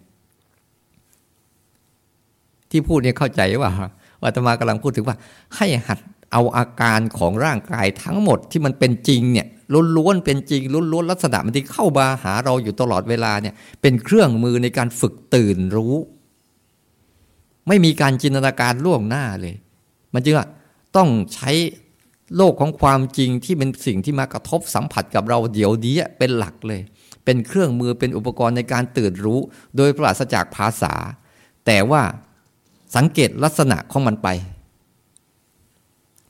[2.70, 3.70] ที่พูดเนี่ยเข้าใจว่า
[4.24, 5.16] อาตมากำลังพูดถึงว่า
[5.56, 5.98] ให้หัด
[6.32, 9.46] เอาอาการของร่างกายทั้งหมดที่มันเป็นจริงเนี่ย
[9.96, 15.94] ล้วนๆเป็นจริงล้วนๆลักษณะมันที่เข้ามาหาเราอยู่ตลอดเวลาเนี่ย เป็นเครื่องมือในการฝึกตื่นรู้
[17.68, 19.54] ไม่มีการจินตนาการล่วงหน้าเลย
[20.14, 20.46] มันจึงว่า
[20.96, 21.50] ต้องใช้
[22.36, 26.80] โลกของความจริงที่เป็นสิ่งที่มากระทบสัมผัสกับเราเดี๋ยวนี้เป็นหลักเลย
[27.24, 29.40] เป็นเครื่องมือเป็นอุปกรณ์ในการตื่นรู้
[29.76, 30.94] โดยปราศจากภาษา
[31.66, 32.02] แต่ว่า
[32.96, 34.28] สังเกตลักษณะของมันไป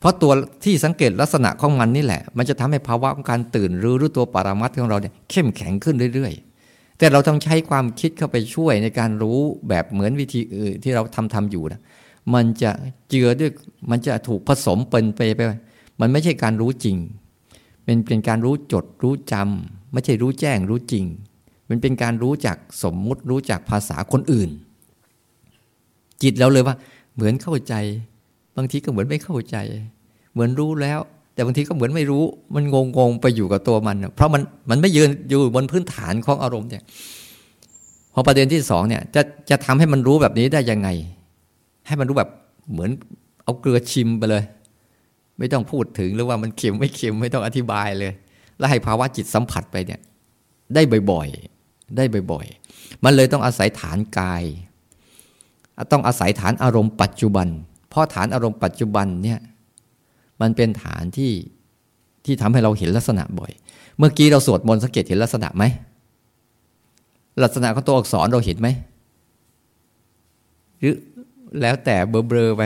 [0.01, 0.33] เพราะตัว
[0.65, 6.33] ที่สังเกตลักษณะของมันนี่แหละ มันจะทำให้ภาวะของการตื่นรู้หรือตัวปรามัดของเราเนี่ยเข้มแข็งขึ้นเรื่อย
[6.67, 9.39] ๆ แต่เราต้องใช้ความคิดเข้าไปช่วยในการรู้
[9.69, 11.81] แบบเหมือนวิธีอื่นที่เราทำทำอยู่นะ
[12.35, 12.71] มันจะ
[13.11, 13.51] เจือด้วย
[13.91, 15.41] มันจะถูกผสมเป็นไปไป
[16.01, 16.97] มันไม่ใช่การรู้จริง
[17.85, 21.05] เป็นเป็นการรู้จดรู้จำไม่ใช่รู้แจ้งรู้จริง
[21.69, 24.51] มันเป็นการรู้จากสมมุติรู้จากภาษาคนอื่น
[26.23, 26.77] จิตเราเลยว่า
[27.15, 27.75] เหมือนเข้าใจ
[28.57, 29.57] บางทีก็เหมือนไม่เข้าใจ
[30.33, 31.01] เหมือนรู้แล้ว
[31.35, 32.25] แต่บางทีก็เหมือนไม่รู้
[32.55, 36.83] มันงงงไปอยู่กับตัวมัน เพราะมันมันไม่ยืนอยู่บนพื้นฐานของอารมณ์เนี่ย
[38.15, 40.89] พอประเด็นที่สองเนี่ยจะจะทำให้มันรู้แบบนี้ได้ยังไง
[41.87, 42.31] ให้มันรู้แบบ
[42.73, 42.91] เหมือน
[43.45, 44.45] เอาเกลือชิมไปเลย
[45.39, 48.13] ไม่ต้องพูดถึงหรือว่ามันเค็มไม่เค็มไม่ต้องอธิบายเลย
[48.59, 50.01] แล้วให้ภาวะจิตสัมผัสไปเนี่ย
[50.75, 54.43] ได้บ่อยๆ ได้บ่อยๆ มันเลยต้องอาศัยฐานกาย
[55.93, 57.47] ต้องอาศัยฐานอารมณ์ปัจจุบัน
[57.89, 59.39] เพราะฐานอารมณ์ปัจจุบันเนี่ย
[60.41, 61.33] มันเป็นฐานที่
[62.25, 63.53] ที่ทำให้เราเห็นลักษณะบ่อย
[63.99, 65.65] เมื่อกี้เราสวดมนต์สังเกตเห็นลักษณะไหม
[67.43, 68.69] ลักษณะของตัวอักษรเราเห็นไหม
[70.79, 70.95] หรือ
[71.61, 72.63] แล้วแต่เบลอๆไป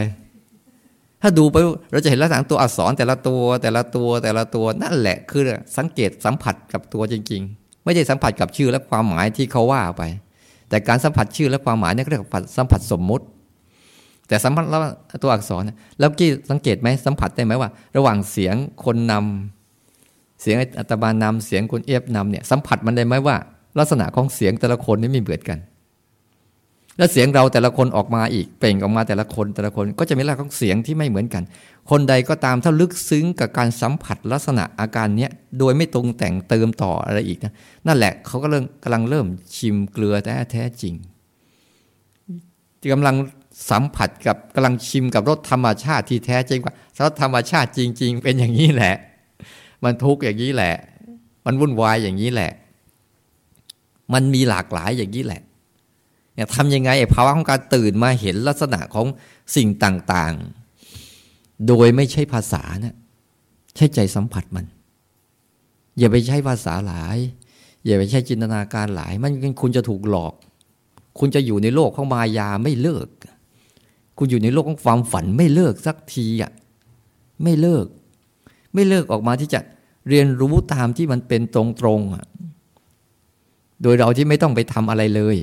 [1.23, 1.57] ถ้าดูไป
[1.93, 5.43] เราจะเห็นลักษณะตัวอักษรแต่ละตัว แต่ละตัวแต่ละตัวนั่นแหละคือ
[5.77, 10.03] สังเกตสัมผัสกับตัวจริง ๆ ไม่ใช่สัมผัสกับชื่อและความหมายที่เขาว่าไป
[10.71, 13.25] แต่การสัมผัสชื่อและความหมายนี่เรียกว่าสัมผัสสมมุติ
[14.29, 14.81] แต่สัมผัสแล้ว
[15.23, 15.63] ตัวอักษร
[15.99, 18.55] แล้วกี้สังเกตไหมสัมผัสได้ไหมว่า ระหว่างเสียง
[18.85, 23.37] คนนำเสียงอัตบานนำเสียงคนเอฟนำเนี่ยสัมผัสมันได้ไหมว่า
[23.79, 25.59] ลักษณะของเสียงแต่ละคนนี่ไม่เหมือนกัน
[27.01, 31.43] แล้วเสียงเราแต่ละคนออกมาอีกเปล่งออกมาแต่ละคนแต่ละคนก็จะมีลักษณะของเสียงที่ไม่เหมือนกัน
[31.91, 37.53] คนใดก็ตามถ้าลึกซึ้งกับการสัมผัสลักษณะอาการเนี้ยโดยไม่ตรงแต่งเติมต่ออะไรอีกนะ
[37.87, 40.95] นั่นแหละเขาก็เริ่มกำลังเริ่มชิมเกลือแท้แท้จริง
[42.93, 43.17] กำลัง
[43.71, 48.95] สัมผัสกับกำลังชิมกับรสธรรมชาติที่แท้จริงว่ารสธรรมชาติจริง ๆ เป็นอย่างนี้แหละ
[49.85, 50.75] มันทุกข์อย่างนี้แหละ
[51.47, 52.53] มันวุ่นวายอย่างนี้แหละ
[54.13, 55.43] มันมีหลากหลายอย่างนี้แหละ
[56.41, 59.07] เนี่ยทำยังไงไอ้ภาวะของการตื่นมาเห็นลักษณะของ
[59.57, 62.95] สิ่งต่างๆ โดยไม่ใช่ภาษาเนะี่ย
[63.77, 64.67] ใช้ใจสัมผัสมัน
[65.99, 67.17] อย่าไปใช้ภาษาหลาย
[67.85, 70.35] อย่าไปใช้จินตนาการหลาย มันคุณจะถูกหลอก
[71.19, 73.09] คุณจะอยู่ในโลกของมายาไม่เลิก
[74.19, 76.53] คุณอยู่ในโลกของความฝันไม่เลิกสักทีอะ
[77.43, 77.87] ไม่เลิก
[78.75, 79.61] ไม่เลิกออกมาที่จะ
[80.09, 81.63] เรียนรู้ตามที่มันเป็นตร
[81.99, 82.25] งๆอะ
[83.83, 85.39] โดยเราที่ไม่ต้องไปทำอะไรเลย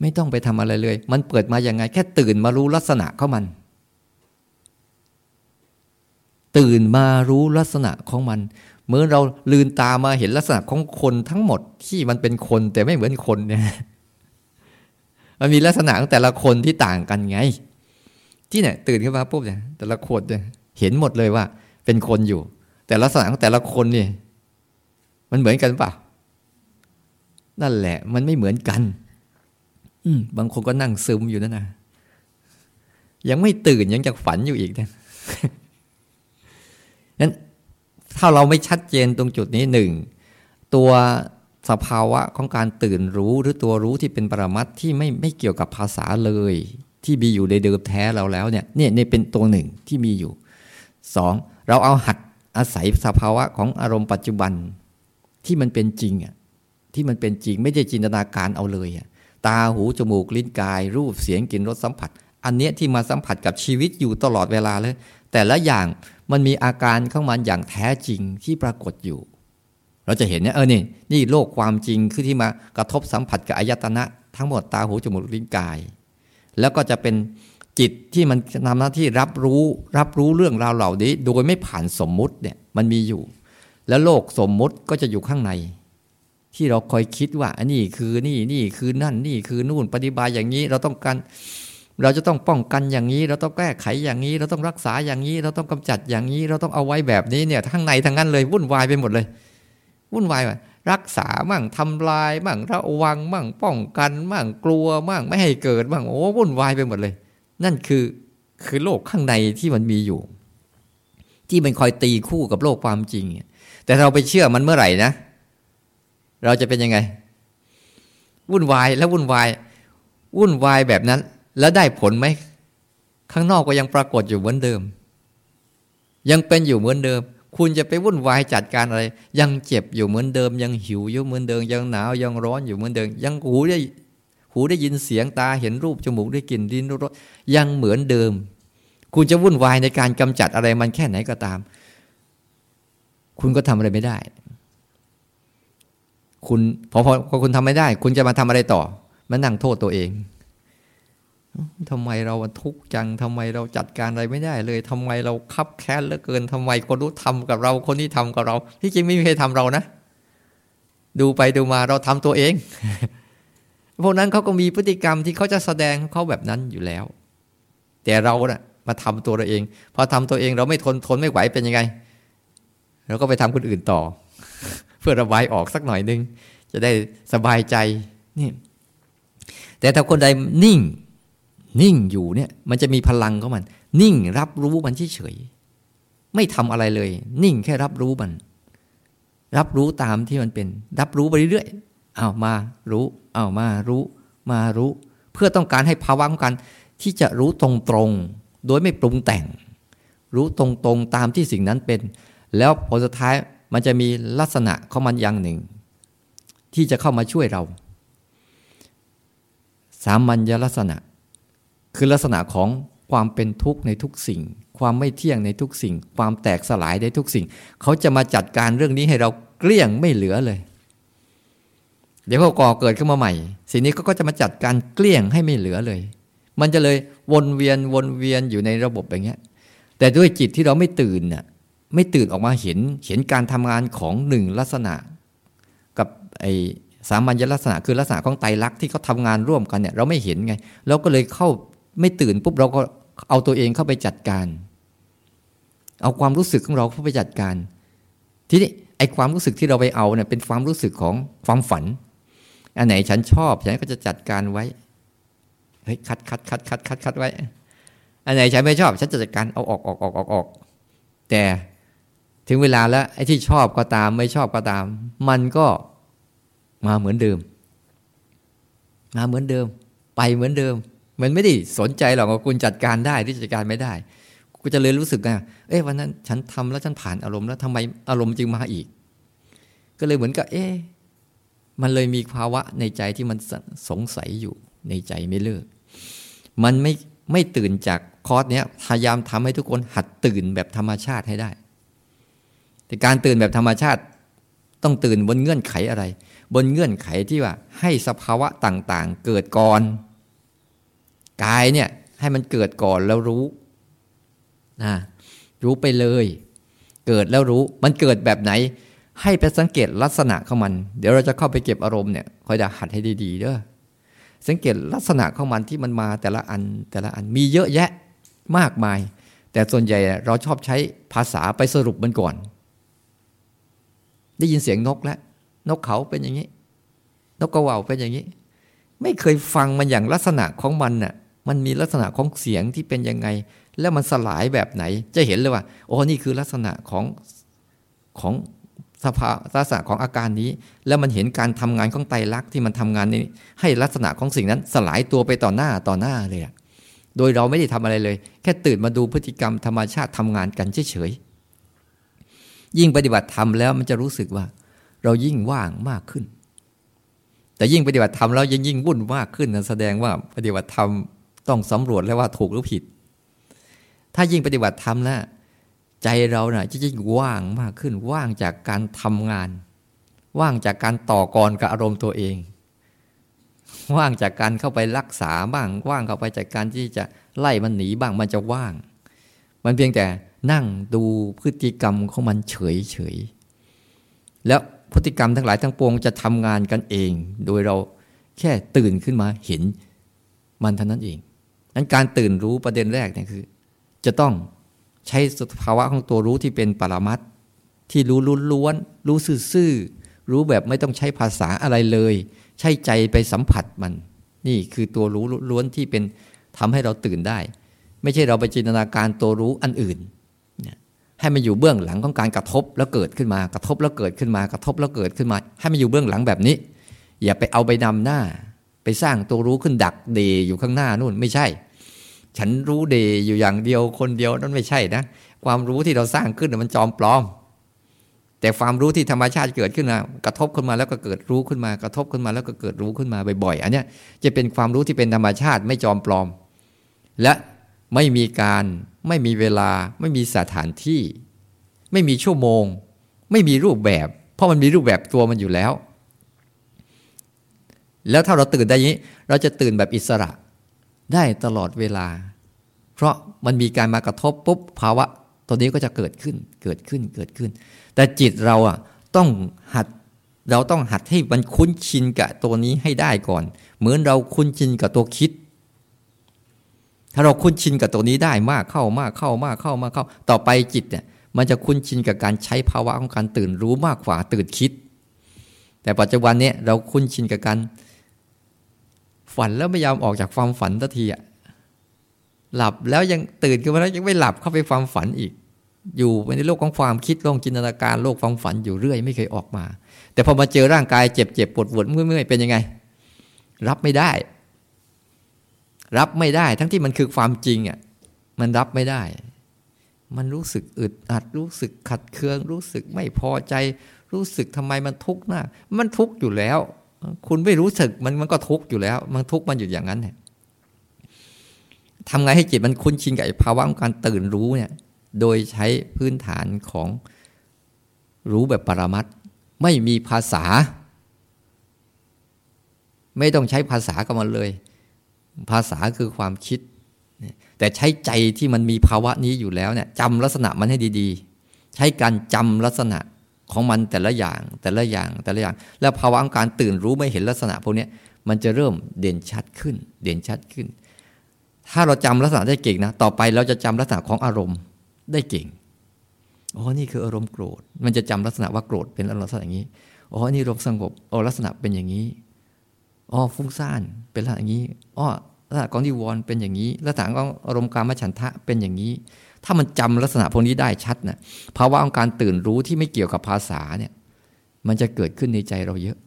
[0.00, 3.44] ไม่ต้องไปทำอะไรเลย มันเปิดมาอย่างไง แค่ตื่นมารู้ลักษณะของมัน
[6.58, 8.40] ตื่นมารู้ลักษณะของมัน
[8.88, 9.20] เมื่อเรา
[9.52, 13.60] ลืนตามาเห็นลักษณะของคนทั้งหมดที่มันเป็นคนแต่ไม่เหมือนคนเนี่ย
[15.40, 17.38] มันมีลักษณะของแต่ละคนที่ต่างกันไง
[18.50, 20.42] ที่เนี่ยตื่นขึ้นมาปุ๊บเนี่ยแต่ละคนเนี่ย
[20.78, 21.44] เห็นหมดเลยว่า
[21.84, 22.40] เป็นคนอยู่
[22.86, 24.08] แต่ลักษณะของแต่ละคนเนี่ย
[25.30, 25.90] มันเหมือนกันปะ
[27.62, 28.80] นั่นแหละ มันไม่เหมือนกัน
[30.36, 31.66] บางคนก็นั่งซึมอยู่นั่นนะ
[33.28, 34.88] ยังไม่ตื่นยังจะฝันอยู่อีกนะ
[37.20, 37.32] นั้น
[38.16, 39.90] ถ้าเราไม่ชัดเจนตรงจุดนี้หนึ่ง
[40.74, 40.90] ตัว
[41.70, 46.54] สภาวะของการตื่นรู้หรือตัวรู้ที่เป็นปรมัตที่ไม่ไม่เกี่ยวกับภาษาเลย
[47.04, 50.32] ที่มีอยู่ในเดิมแท้เราแล้วเนี่ยเนี่ยนี่เป็นตัวหนึ่งที่มีอยู่
[51.14, 51.34] สอง
[51.68, 52.16] เราเอาหัด
[52.56, 54.52] อาศัยสภาวะของอารมณ์ปัจจุบัน
[55.44, 56.34] ที่มันเป็นจริงอะ
[56.94, 59.06] ที่มันเป็นจริงไม่ได้จินตนาการเอาเลยอะ
[59.46, 62.10] ตาหูจมูกลิ้นกาย รูปเสียงกลิ่นรสสัมผัส
[62.44, 64.94] อันเนี้ยที่มาสัมผัสกับชีวิตอยู่ตลอดเวลาเลย
[65.32, 65.86] แต่ละอย่าง
[66.30, 69.20] มันมีอาการของมันอย่างแท้จริงที่ปรากฏอยู่
[70.06, 70.82] เราจะเห็นเนี่ยเออนี่
[71.12, 74.02] นี่โลกความจริงคือที่มากระทบสัมผัสกับอายตนะ
[74.36, 75.78] ทั้งหมดตาหูจมูกลิ้นกาย
[76.60, 77.14] แล้วก็จะเป็น
[77.78, 79.62] จิตที่มันทำหน้าที่รับรู้
[79.98, 83.22] รับรู้เรื่องราวเหล่านี้ โดยไม่ผ่านสมมุติเนี่ยมันมีอยู่
[83.88, 85.52] แล้วโลกสมมุติก็จะอยู่ข้างใน
[86.56, 91.16] ที่เราคอยคิดว่าอันนี้คือนี่นี่คือนั่นนี่คือนู่นปฏิบัติอย่างนี้เราต้องการ
[92.02, 99.26] เราจะต้องป้องกันอย่างนี้ เราต้องแก้ไขอย่างนี้ เราต้องรักษาอย่างนี้ เราต้องกำจัดอย่างนี้ เราต้องเอาไว้แบบนี้เนี่ยทั้งในทั้งนั้นเลยวุ่นวายไปหมดเลย
[100.12, 100.54] วุ่นวายว่
[100.90, 107.12] รักษามั่งทำลายมั่งระวังมั่งป้องกันมั่งกลัวมั่งไม่ให้เกิดมั่งโอ้วุ่นวายไปหมดเลย
[107.64, 108.04] นั่นคือ
[108.66, 110.20] คือโลกข้างในที่มันมีอยู่
[111.50, 113.24] ที่มันคอยตีคู่กับโลกความจริง
[113.84, 115.10] แต่เราไปเชื่อมันเมื่อไหร่นะ
[116.46, 116.98] เราจะเป็นยังไง
[118.50, 119.48] วุ่นวายแล้ววุ่นวาย
[120.38, 121.20] วุ่นวายแบบนั้น
[121.58, 122.26] แล้วได้ผลไหม
[123.32, 124.80] ข้างนอกก็ยังปรากฏอยู่เหมือนเดิม
[126.30, 127.20] ยังเป็นอยู่เหมือนเดิม
[127.56, 129.02] คุณจะไปวุ่นวายจัดการอะไร
[129.40, 133.78] ยังเจ็บอยู่เหมือนเดิม ยังหิวอยู่เหมือนเดิม ยังหนาวยังร้อนอยู่เหมือนเดิม ยังหูได้
[134.52, 137.12] หูได้ยินเสียงตาเห็นรูปจมูกได้กลิ่นดินรส
[137.54, 138.32] ยังเหมือนเดิม
[139.14, 141.58] คุณจะวุ่นวายในการกำจัดอะไรมันแค่ไหนก็ตาม
[143.40, 144.16] คุณก็ทำอะไรไม่ได้
[146.48, 146.60] คุณ
[146.92, 148.80] พอพอคุณทำไม่ได้ คุณจะมาทำอะไรต่อ
[149.30, 150.10] มานั่งโทษตัวเอง
[151.90, 159.82] ทำไมเราทุกข์จังทำไมเราจัดการอะไรไม่ได้เลยทำไมเราคับแค้นเหลือเกินทำไมคนรู้ทำกับเรา คนที่ทำกับเรา ที่จริงไม่มีใครทำเรานะ
[161.20, 162.52] ดูไปดูมาเราทำตัวเอง
[164.02, 167.04] พวกนั้นเขาก็มีพฤติกรรมที่เขาจะแสดงเขาแบบนั้นอยู่แล้ว
[168.04, 169.62] แต่เราเนะ่ะมาทำตัวเราเอง
[169.94, 171.80] พอทำตัวเองเราไม่ทนทนไม่ไหวเป็นยังไง
[173.08, 174.00] เราก็ไปทำคนอื่นต่อ
[175.06, 176.20] พื่อระบายออกสักหน่อยนึง
[176.72, 176.92] จะได้
[177.32, 177.76] สบายใจ
[178.38, 178.50] นี่
[179.80, 180.26] แต่ถ้าคนใด
[180.64, 180.78] นิ่ง
[181.82, 183.64] นิ่งอยู่เนี่ย มันจะมีพลังของมัน
[184.00, 187.10] นิ่งรับรู้มันเฉยๆไม่ทำอะไรเลย
[187.42, 188.30] นิ่งแค่รับรู้มัน
[189.56, 190.66] รับรู้ตามที่มันเป็น
[191.00, 192.52] รับรู้ไปเรื่อยๆเอามา
[192.90, 194.02] รู้เอามารู้
[194.50, 194.90] มารู้
[195.32, 196.54] เพื่อต้องการให้ภาวะของการ
[197.02, 197.64] ที่จะรู้ต
[197.94, 199.44] รงๆโดยไม่ปรุงแต่ง
[200.34, 202.00] รู้ตรงๆตามที่สิ่งนั้นเป็น
[202.58, 203.34] แล้วผลสุดท้าย
[203.72, 204.08] มันจะมี
[204.40, 205.58] ลักษณะของมันอย่างหนึ่ง
[206.74, 207.62] ที่จะเข้ามาช่วยเรา
[210.04, 210.96] สามัญลักษณะ
[211.96, 212.68] คือลักษณะของ
[213.10, 214.40] ความเป็นทุกข์ในทุกสิ่ง
[214.78, 217.44] ความไม่เที่ยงในทุกสิ่ง ความแตกสลายในทุกสิ่ง
[217.82, 219.28] เขาจะมาจัดการเรื่องนี้ให้เรา
[219.60, 220.58] เกลี้ยงไม่เหลือเลย
[222.26, 223.32] เดี๋ยวเขาก่อเกิดขึ้นมาใหม่
[223.72, 226.00] สิ่งนี้เขาก็จะมาจัดการเกลี้ยงให้ไม่เหลือเลย
[226.60, 226.96] มันจะเลย
[227.32, 229.38] วนเวียนวนเวียนอยู่ในระบบอย่างเงี้ย
[229.98, 231.44] แต่ด้วยจิตที่เราไม่ตื่นน่ะ
[231.94, 234.94] ไม่ตื่นออกมาเห็นเห็นการทำงานของหนึ่งลักษณะ
[235.98, 236.08] กับ
[236.40, 236.46] ไอ
[237.08, 240.54] สามัญลักษณะคือลักษณะของไตรลักษณ์ที่เขาทำงานร่วมกันเนี่ยเราไม่เห็นไง
[240.88, 241.48] เราก็เลยเข้า
[242.00, 242.80] ไม่ตื่นปุ๊บเราก็
[243.28, 244.46] เอาตัวเองเข้าไปจัดการ
[246.02, 247.54] เอาความรู้สึกของเราเข้าไปจัดการ
[248.50, 251.14] ทีนี้ไอความรู้สึกที่เราไปเอาเนี่ยเป็นความรู้สึกของ
[251.46, 251.84] ความฝัน
[252.78, 254.64] อันไหนฉันชอบฉันก็จะจัดการไว้
[255.84, 257.28] เฮ้ยคัดคัดคัดคัดคัดคัดไว้
[258.26, 260.46] อันไหนฉันไม่ชอบฉันจะจัดการเอาออกออกออกออกออก
[261.30, 261.42] แต่
[262.48, 264.84] ถึงเวลาแล้วไอ้ที่ชอบก็ตาม ไม่ชอบก็ตาม
[265.28, 265.66] มันก็
[266.86, 267.38] มาเหมือนเดิม
[269.16, 269.66] มาเหมือนเดิม
[270.16, 270.74] ไปเหมือนเดิม
[271.20, 273.92] มันไม่ได้สนใจหรอกว่าคุณจัดการได้ที่จัดการไม่ได้
[274.60, 275.30] กูจะเลยรู้สึกไง
[275.68, 277.78] เอ๊ะวันนั้น ฉันทำแล้วฉันผ่านอารมณ์แล้วทำไม
[278.10, 278.86] อารมณ์จึงมาอีก
[279.98, 280.72] ก็เลยเหมือนกับ เอ๊ะ
[281.82, 283.38] มันเลยมีภาวะในใจที่มัน
[283.88, 284.54] สงสัยอยู่
[284.88, 285.64] ในใจไม่เลิก
[286.64, 286.92] มันไม่
[287.32, 291.50] ไม่ตื่นจากคอร์สเนี้ยพยายามทำให้ทุกคนหัดตื่นแบบธรรมชาติให้ได้
[292.86, 294.02] แต่การตื่นแบบธรรมชาติ
[294.82, 296.04] ต้องตื่นบนเงื่อนไขอะไร
[296.54, 299.80] บนเงื่อนไขที่ว่าให้สภาวะต่างๆ เกิดก่อน
[301.44, 301.88] กายเนี่ย
[302.20, 303.44] ให้มันเกิดก่อนแล้วรู้
[304.82, 304.94] นะ
[305.64, 306.26] รู้ไปเลย
[307.06, 308.52] เกิดแล้วรู้ มันเกิดแบบไหน
[309.22, 313.58] ให้ไปสังเกตลักษณะของมัน เดี๋ยวเราจะเข้าไปเก็บอารมณ์เนี่ยคอยจะหัดให้ดีๆเด้อ
[314.48, 317.90] สังเกตลักษณะของมันที่มันมาแต่ละอันแต่ละอันมีเยอะแยะ
[318.56, 318.98] มากมาย
[319.52, 320.76] แต่ส่วนใหญ่เราชอบใช้
[321.12, 322.34] ภาษาไปสรุปมันก่อน
[324.38, 325.18] ได้ยินเสียงนกแล้ว
[325.68, 326.46] นกเขาเป็นอย่างนี้
[327.40, 328.24] นกกระว่าเป็นอย่างนี้
[329.02, 331.14] ไม่เคยฟังมันอย่างลักษณะของมันน่ะ
[331.48, 333.28] มันมีลักษณะของเสียงที่เป็นยังไง
[333.80, 334.84] แล้วมันสลายแบบไหน
[335.16, 337.04] จะเห็นเลยว่าโอ้นี่คือลักษณะของ
[338.20, 338.34] ของ
[339.04, 340.50] สภาลักษณะของอาการนี้
[340.86, 343.22] แล้วมันเห็นการทำงานของไตรลักษณ์ที่มันทำงานนี้
[343.60, 346.42] ให้ลักษณะของสิ่งนั้นสลายตัวไปต่อหน้าต่อหน้าเลย
[347.18, 351.25] โดยเราไม่ได้ทำอะไรเลย แค่ตื่นมาดูพฤติกรรมธรรมชาติทำงานกันเฉยๆ
[352.78, 354.44] ยิ่งปฏิบัติธรรมแล้วมันจะรู้สึกว่า
[355.04, 356.24] เรายิ่งว่างมากขึ้น
[357.56, 360.90] แต่ยิ่งปฏิบัติธรรมแล้วยิ่งยิ่งวุ่นมากขึ้นแสดงว่าปฏิบัติธรรม
[361.48, 362.82] ต้องสำรวจแล้วว่าถูกหรือผิด
[364.14, 365.18] ถ้ายิ่งปฏิบัติธรรมนะ
[366.02, 369.48] ใจเรานะ่ะจะยิ่งว่างมากขึ้น ว่างจากการทำงาน
[370.40, 372.36] ว่างจากการต่อกรกับอารมณ์ตัวเอง
[373.96, 377.04] ว่างจากการเข้าไปรักษาบ้าง ว่างเข้าไปจากการที่จะ
[377.38, 378.72] ไล่มันหนีบ้างมันจะว่าง
[379.64, 380.06] มันเพียงแต่
[380.52, 381.02] นั่งดู
[381.40, 383.16] พฤติกรรมของมันเฉยเฉย
[384.46, 384.60] แล้ว
[384.92, 387.10] พฤติกรรมทั้งหลายทั้งปวงจะทำงานกันเอง
[387.46, 387.76] โดยเรา
[388.38, 389.62] แค่ตื่นขึ้นมาเห็น
[390.62, 391.18] มันเท่านั้นเอง
[391.74, 393.42] นั้นการตื่นรู้ประเด็นแรกเนี่ยคือ
[394.06, 394.32] จะต้อง
[395.08, 397.18] ใช้สภาวะของตัวรู้ที่เป็นปรมัต
[397.90, 398.20] ที่รู้
[398.52, 398.74] ล้วน
[399.08, 399.18] รู้
[399.52, 402.14] ซื่อๆรู้แบบไม่ต้องใช้ภาษาอะไรเลย
[402.60, 403.92] ใช้ใจไปสัมผัสมัน
[404.48, 406.02] นี่คือตัวรู้ล้วนที่เป็น
[406.58, 407.38] ทำให้เราตื่นได้
[408.02, 409.98] ไม่ใช่เราไปจินตนาการตัวรู้อันอื่น
[411.20, 416.54] ให้มันอยู่เบื้องหลังของการกระทบแล้วเกิดขึ้นมากระทบแล้วเกิดขึ้นมากระทบแล้วเกิดขึ้นมา ให้มันอยู่เบื้องหลังแบบนี้
[417.24, 418.20] อย่าไปเอาไปนำหน้า
[418.84, 421.46] ไปสร้างตัวรู้ขึ้นดักเดอยู่ข้างหน้านู่นไม่ใช่
[422.38, 425.02] ฉันรู้เดยอยู่อย่างเดียวคนเดียวนั่นไม่ใช่นะ
[425.44, 427.22] ความรู้ที่เราสร้างขึ้นมันจอมปลอม
[428.40, 433.82] แต่ความรู้ที่ธรรมชาติเกิดขึ้นมากระทบขึ้นมาแล้วก็เกิดรู้ขึ้นมากระทบขึ้นมาแล้วก็เกิดรู้ขึ้นมาบ่อยๆอันนี้
[434.24, 436.26] จะเป็นความรู้ที่เป็นธรรมชาติไม่จอมปลอม
[437.22, 437.32] และ
[437.94, 438.64] ไม่มีการ
[439.08, 441.02] ไม่มีเวลา ไม่มีสถานที่
[441.92, 442.64] ไม่มีชั่วโมง
[443.32, 445.72] ไม่มีรูปแบบ เพราะมันมีรูปแบบตัวมันอยู่แล้ว
[448.10, 448.96] แล้วถ้าเราตื่นได้นี้
[449.28, 450.30] เราจะตื่นแบบอิสระ
[451.12, 452.06] ได้ตลอดเวลา
[452.94, 453.14] เพราะ
[453.46, 455.04] มันมีการมากระทบปุ๊บภาวะ
[455.46, 457.50] ตัวนี้ก็จะเกิดขึ้นเกิดขึ้นเกิดขึ้น
[457.94, 458.76] แต่จิตเราอะ
[459.16, 459.28] ต้อง
[459.74, 459.86] หัด
[460.50, 463.44] เราต้องหัดให้มันคุ้นชินกับตัวนี้ให้ได้ก่อน
[463.78, 465.30] เหมือนเราคุ้นชินกับตัวคิด
[467.16, 471.04] ถ้าเราคุ้นชินกับตัวนี้ได้มากเข้ามากเข้ามากเข้ามากเข้า ต่อไปจิตเนี่ย
[471.36, 474.70] มันจะคุ้นชินกับการใช้ภาวะของการตื่นรู้มากกว่าตื่นคิด
[475.82, 477.58] แต่ปัจจุบันเนี้ยเราคุ้นชินกับการ
[479.34, 481.20] ฝันแล้วไม่ยอมออกจากความฝันทันทีอะ
[482.56, 485.32] หลับแล้วยังตื่นขึ้นมาแล้วยังไม่หลับเข้าไปความฝันอีก
[485.98, 489.64] อยู่ในโลกของความคิดโลกจินตนาการโลกความฝันอยู่เรื่อยไม่เคยออกมา
[490.12, 492.56] แต่พอมาเจอร่างกายเจ็บเจ็บปวดปวดเมื่อยเป็นยังไง
[493.68, 494.10] รับไม่ได้
[495.98, 497.78] รับไม่ได้ ทั้งที่มันคือความจริงอะ
[498.40, 499.02] มันรับไม่ได้
[500.16, 503.54] มันรู้สึกอึดอัด รู้สึกขัดเคือง รู้สึกไม่พอใจ
[504.12, 505.40] รู้สึกทำไมมันทุกข์หน้า
[505.78, 506.58] มันทุกข์อยู่แล้ว
[507.28, 510.14] คุณไม่รู้สึกมันมันก็ทุกข์อยู่แล้ว มันทุกข์มันอยู่อย่างนั้นเนี่ย
[512.10, 514.70] ทำไงให้จิตมันคุ้นชินกับภาวะของการตื่นรู้เนี่ย
[515.20, 516.88] โดยใช้พื้นฐานของ
[518.32, 519.04] รู้แบบปรมัต
[519.62, 520.44] ไม่มีภาษา
[523.18, 524.50] ไม่ต้องใช้ภาษากับมันเลย
[525.50, 526.60] ภาษาคือความคิด
[527.58, 532.98] แต่ใช้ใจที่มันมีภาวะนี้อยู่แล้วเนี่ยจำลักษณะมันให้ดีๆ ใช้การจำลักษณะ
[533.52, 537.86] ของมันแต่ละอย่างแต่ละอย่างแต่ละอย่าง แล้วภาวะของการตื่นรู้ไม่เห็นลักษณะพวกนี้
[538.28, 540.66] มันจะเริ่มเด่นชัดขึ้น เด่นชัดขึ้น
[541.70, 544.58] ถ้าเราจำลักษณะได้เก่งนะ ต่อไปเราจะจำลักษณะของอารมณ์
[545.12, 545.46] ได้เก่ง
[546.56, 549.66] อ๋อนี่คืออารมณ์โกรธ มันจะจำลักษณะว่าโกรธเป็นลักษณะอย่างนี้
[550.12, 552.04] อ๋อนี่อารมณ์สงบอ๋อลักษณะเป็นอย่างนี้
[553.12, 553.80] อ๋อฟุ้งซ่าน
[554.12, 554.64] เป็นลักษณะอย่างนี้
[554.98, 555.06] อ๋อ
[555.48, 558.92] ลักษณะของนิวรณ์เป็นอย่างนี้ลักษณะของอารมณ์การมฉันทะเป็นอย่างนี้
[559.44, 561.18] ถ้ามันจำลักษณะพวกนี้ได้ชัดนะ
[561.56, 563.92] ภาวะของการตื่นรู้ที่ไม่เกี่ยวกับภาษาเนี่ย
[564.66, 565.98] มันจะเกิดขึ้นในใจเราเยอะ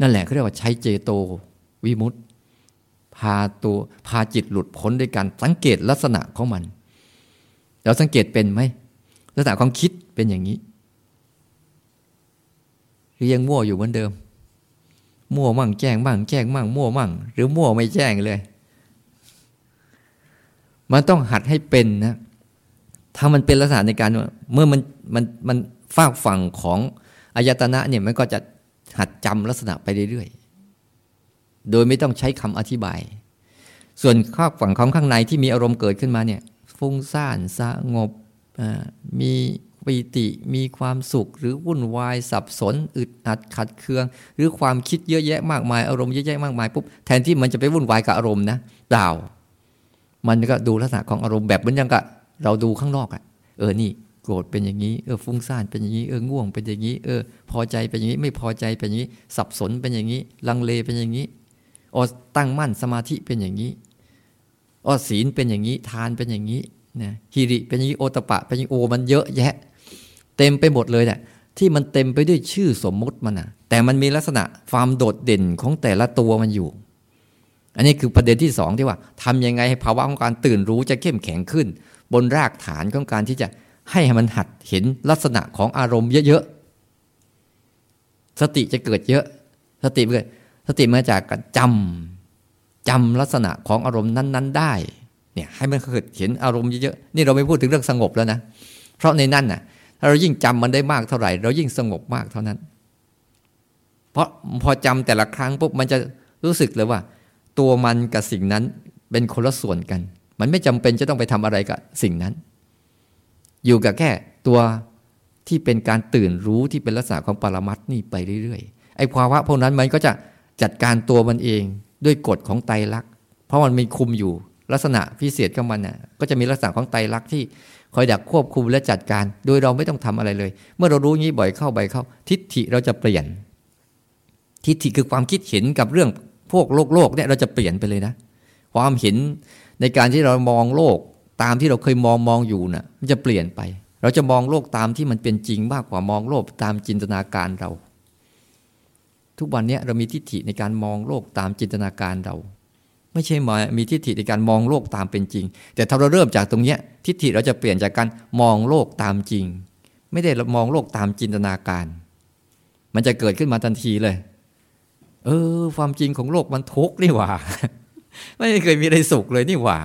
[0.00, 1.10] นั่นแหละเขาเรียกว่าใช้เจโต
[1.84, 2.16] วิมุตต
[3.16, 6.62] พาตัวพาจิตหลุดพ้นด้วยการสังเกตลักษณะของมัน
[7.84, 8.60] เราสังเกตเป็นไหม
[9.34, 10.56] ลักษณะของคิดเป็นอย่างนี้
[13.14, 14.10] หรือยังมั่วอยู่เหมือนเดิม
[15.36, 18.38] มั่วมั่งแจ้งมั่งแจ้งมั่งมั่วมั่ง หรือมั่วไม่แจ้งเลย
[20.92, 22.16] มันต้องหัดให้เป็นนะ
[23.16, 24.10] ถ้ามันเป็นลักษณะในการ
[24.52, 24.80] เมื่อมัน
[25.14, 25.56] มันมัน
[25.96, 26.78] ฝากฝั่งของ
[27.36, 28.38] อายตนะเนี่ยมันก็จะ
[28.98, 33.00] หัดจำลักษณะไปเรื่อยๆ โดยไม่ต้องใช้คำอธิบาย
[34.02, 36.40] ส่วนข้าฝั่งของข้างในที่มีอารมณ์เกิดขึ้นมาเนี่ย
[36.78, 37.60] ฟุ้งซ่านส
[37.94, 38.10] งบ
[39.20, 39.32] มี
[39.86, 44.04] ปิติมีความสุข หรือวุ่นวายสับสน อึดอัดขัดเคือง
[44.36, 49.08] หรือความคิดเยอะแยะมากมายอารมณ์เยอะแยะมากมายปุ๊บแทนที่มันจะไปวุ่นวายกับอารมณ์นะเปล่า
[50.28, 52.02] มันก็ดูลักษณะของอารมณ์แบบเหมือนอย่างกับ
[52.44, 53.22] เราดูข้างนอกอะ่ะ
[53.58, 53.90] เออนี่
[54.22, 61.26] โกรธเป็นอย่างนี้เออฟุ้งซ่านเป็นอย่างนี้เออง่วงเป็นอย่างนี้เออ พอใจเป็นอย่างนี้ไม่พอใจเป็นอย่างนี้ สับสนเป็นอย่างนี้ ลังเลเป็นอย่างนี้
[61.94, 62.02] อ๋อ
[62.36, 63.70] ตั้งมั่นสมาธิเป็นอย่างนี้
[64.86, 66.60] อ๋อศีลเป็นอย่างนี้ทานเป็นอย่างนี้
[67.02, 69.54] นะฮิริเป็นอย่างนี้โอตปะเป็นอย่างโอมันเยอะแยะ
[70.38, 71.18] เต็มไปหมดเลยเนี่ย
[71.58, 76.68] ที่มันเต็มไปด้วยชื่อสมมุติมันนะแต่มันมีลักษณะความโดดเด่นของแต่ละตัวมันอยู่
[77.76, 81.66] อันนี้คือประเด็นที่สองที่ว่าทำยังไงให้ภาวะของการตื่นรู้จะเข้มแข็งขึ้น
[82.12, 83.46] บนรากฐานของการที่จะ
[83.90, 89.24] ให้มันหัดเห็นลักษณะของอารมณ์เยอะๆสติจะเกิดเยอะ
[89.84, 90.26] สติเกิด
[90.68, 94.72] สติมาจากการจำจำลักษณะของอารมณ์นั้น ๆ ได้
[95.34, 98.38] เนี่ยให้มันเกิดเห็นอารมณ์เยอะๆนี่เราไม่พูดถึงเรื่องสงบแล้วนะ
[98.98, 99.60] เพราะในนั้นน่ะ
[100.08, 102.58] เรายิ่งจำมันได้มากเท่าไหร่ เรายิ่งสงบมากเท่านั้น
[104.12, 104.28] เพราะ
[104.62, 105.96] พอจำแต่ละครั้งปุ๊บมันจะ
[106.44, 107.00] รู้สึกเลยว่า
[107.58, 108.62] ตัวมันกับสิ่งนั้น
[109.10, 110.00] เป็นคนละส่วนกัน
[110.40, 112.32] มันไม่จำเป็นจะต้องไปทำอะไรกับสิ่งนั้น
[113.66, 114.10] อยู่กับแค่
[114.46, 114.58] ตัว
[115.48, 120.12] ที่เป็นการตื่นรู้ที่เป็นลักษณะของปรมัตนี่ไปเรื่อยๆไอ้ภาวะพวกนั้นมันก็จะ
[120.62, 121.62] จัดการตัวมันเอง
[122.04, 123.10] ด้วยกฎของไตรลักษณ์
[123.46, 124.32] เพราะมันมีคุมอยู่
[124.72, 127.42] ลักษณะพิเศษของมันน่ะก็จะมีลักษณะของไตรลักษณ์ที่
[127.94, 133.24] คอยดักควบคุมและจัดการ โดยเราไม่ต้องทำอะไรเลย เมื่อเรารู้งี้บ่อยเข้าบ่อยเข้า ทิฏฐิเราจะเปลี่ยน
[134.66, 136.10] ทิฏฐิคือความคิดเห็นกับเรื่อง
[136.52, 138.12] พวกโลกโลกเนี่ยเราจะเปลี่ยนไปเลยนะ
[138.74, 139.16] ความเห็น
[139.80, 140.98] ในการที่เรามองโลก
[141.42, 143.60] ตามที่เราเคยมองมองอยู่นะ่ะมันจะเปลี่ยนไป
[144.02, 147.70] เราจะมองโลกตามที่มันเป็นจริงมากกว่ามองโลกตามจินตนาการเรา
[149.38, 152.36] ทุกวันนี้เรามีทิฏฐิในการมองโลกตามจินตนาการเรา
[153.14, 155.44] ไม่ใช่มามีทิฏฐิในการมองโลกตามเป็นจริง
[155.74, 158.08] แต่ถ้าเราเริ่มจากตรงนี้ทิฏฐิเราจะเปลี่ยนจากการ
[158.40, 159.44] มองโลกตามจริง
[160.12, 161.86] ไม่ได้มองโลกตามจินตนาการ
[162.94, 164.16] มันจะเกิดขึ้นมาทันทีเลย
[165.24, 167.30] เออ ความจริงของโลกมันทุกข์นี่หว่า
[168.38, 169.78] ไม่เคยมีอะไรสุขเลยนี่หว่า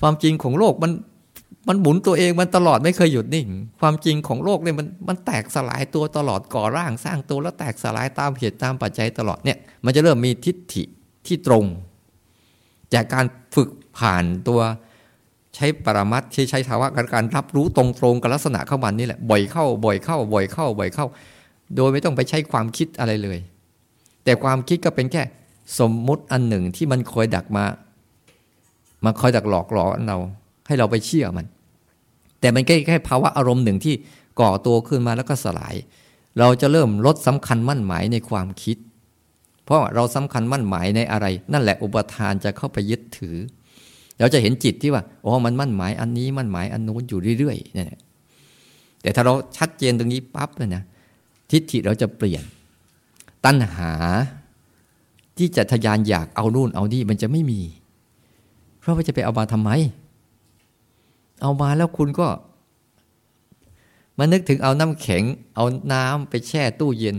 [0.00, 0.92] ความจริงของโลกมัน
[1.68, 3.48] มันหมุนตัวเองมันตลอดไม่เคยหยุดนิ่ง
[3.80, 10.82] ความจริงของโลกเนี่ยมันมันแตกสลายตัวตลอดก่อร่างสร้างตัวแล้วแตกสลายตามเหตุตามปัจจัยตลอดเนี่ย มันจะเริ่มมีทิฏฐิ
[11.26, 11.64] ที่ตรง
[12.96, 14.60] จากการฝึกผ่านตัว
[15.54, 21.06] ใช้ปรมัตใช้ใช้ภาวะการรับรู้ตรงๆกับลักษณะเข้ามันนี่แหละบ่อยเข้า บ่อยเข้า บ่อยเข้า บ่อยเข้า
[21.76, 23.38] โดยไม่ต้องไปใช้ความคิดอะไรเลย
[24.24, 25.22] แต่ความคิดก็เป็นแค่
[25.78, 27.64] สมมุติอันหนึ่งที่มันคอยดักมา
[29.04, 30.18] มันคอยดักหลอกหลอกเรา
[30.66, 31.46] ให้เราไปเชื่อมัน
[32.40, 33.94] แต่มันแค่แค่ภาวะอารมณ์หนึ่งที่
[34.40, 35.74] ก่อตัวขึ้นมาแล้วก็สลาย
[36.38, 38.76] เราจะเริ่มลดสำคัญมั่นหมายในความคิด
[39.66, 43.36] เพราะเราสำคัญมั่นหมายในอะไร นั่นแหละอุปทานจะเข้าไปยึดถือ
[44.18, 47.98] เราจะเห็นจิตที่ว่าอ๋อมันมั่นหมายอันนี้มั่นหมายอันนู้นอยู่เรื่อยๆเนี่ย
[49.02, 50.82] แต่ถ้าเราชัดเจนตรงนี้ปั๊บเลยนะ
[51.50, 52.42] ทิฏฐิเราจะเปลี่ยน
[53.44, 53.92] ตัณหา
[55.38, 57.60] ที่จะทยานอยากเอานู่นเอานี่มันจะไม่มี
[58.80, 59.70] เพราะว่าจะไปเอามาทำไม
[61.42, 62.28] เอามาแล้วคุณก็
[64.18, 65.22] มานึกถึงเอาน้ำแข็ง
[65.56, 67.16] เอาน้ำไปแช่ตู้เย็น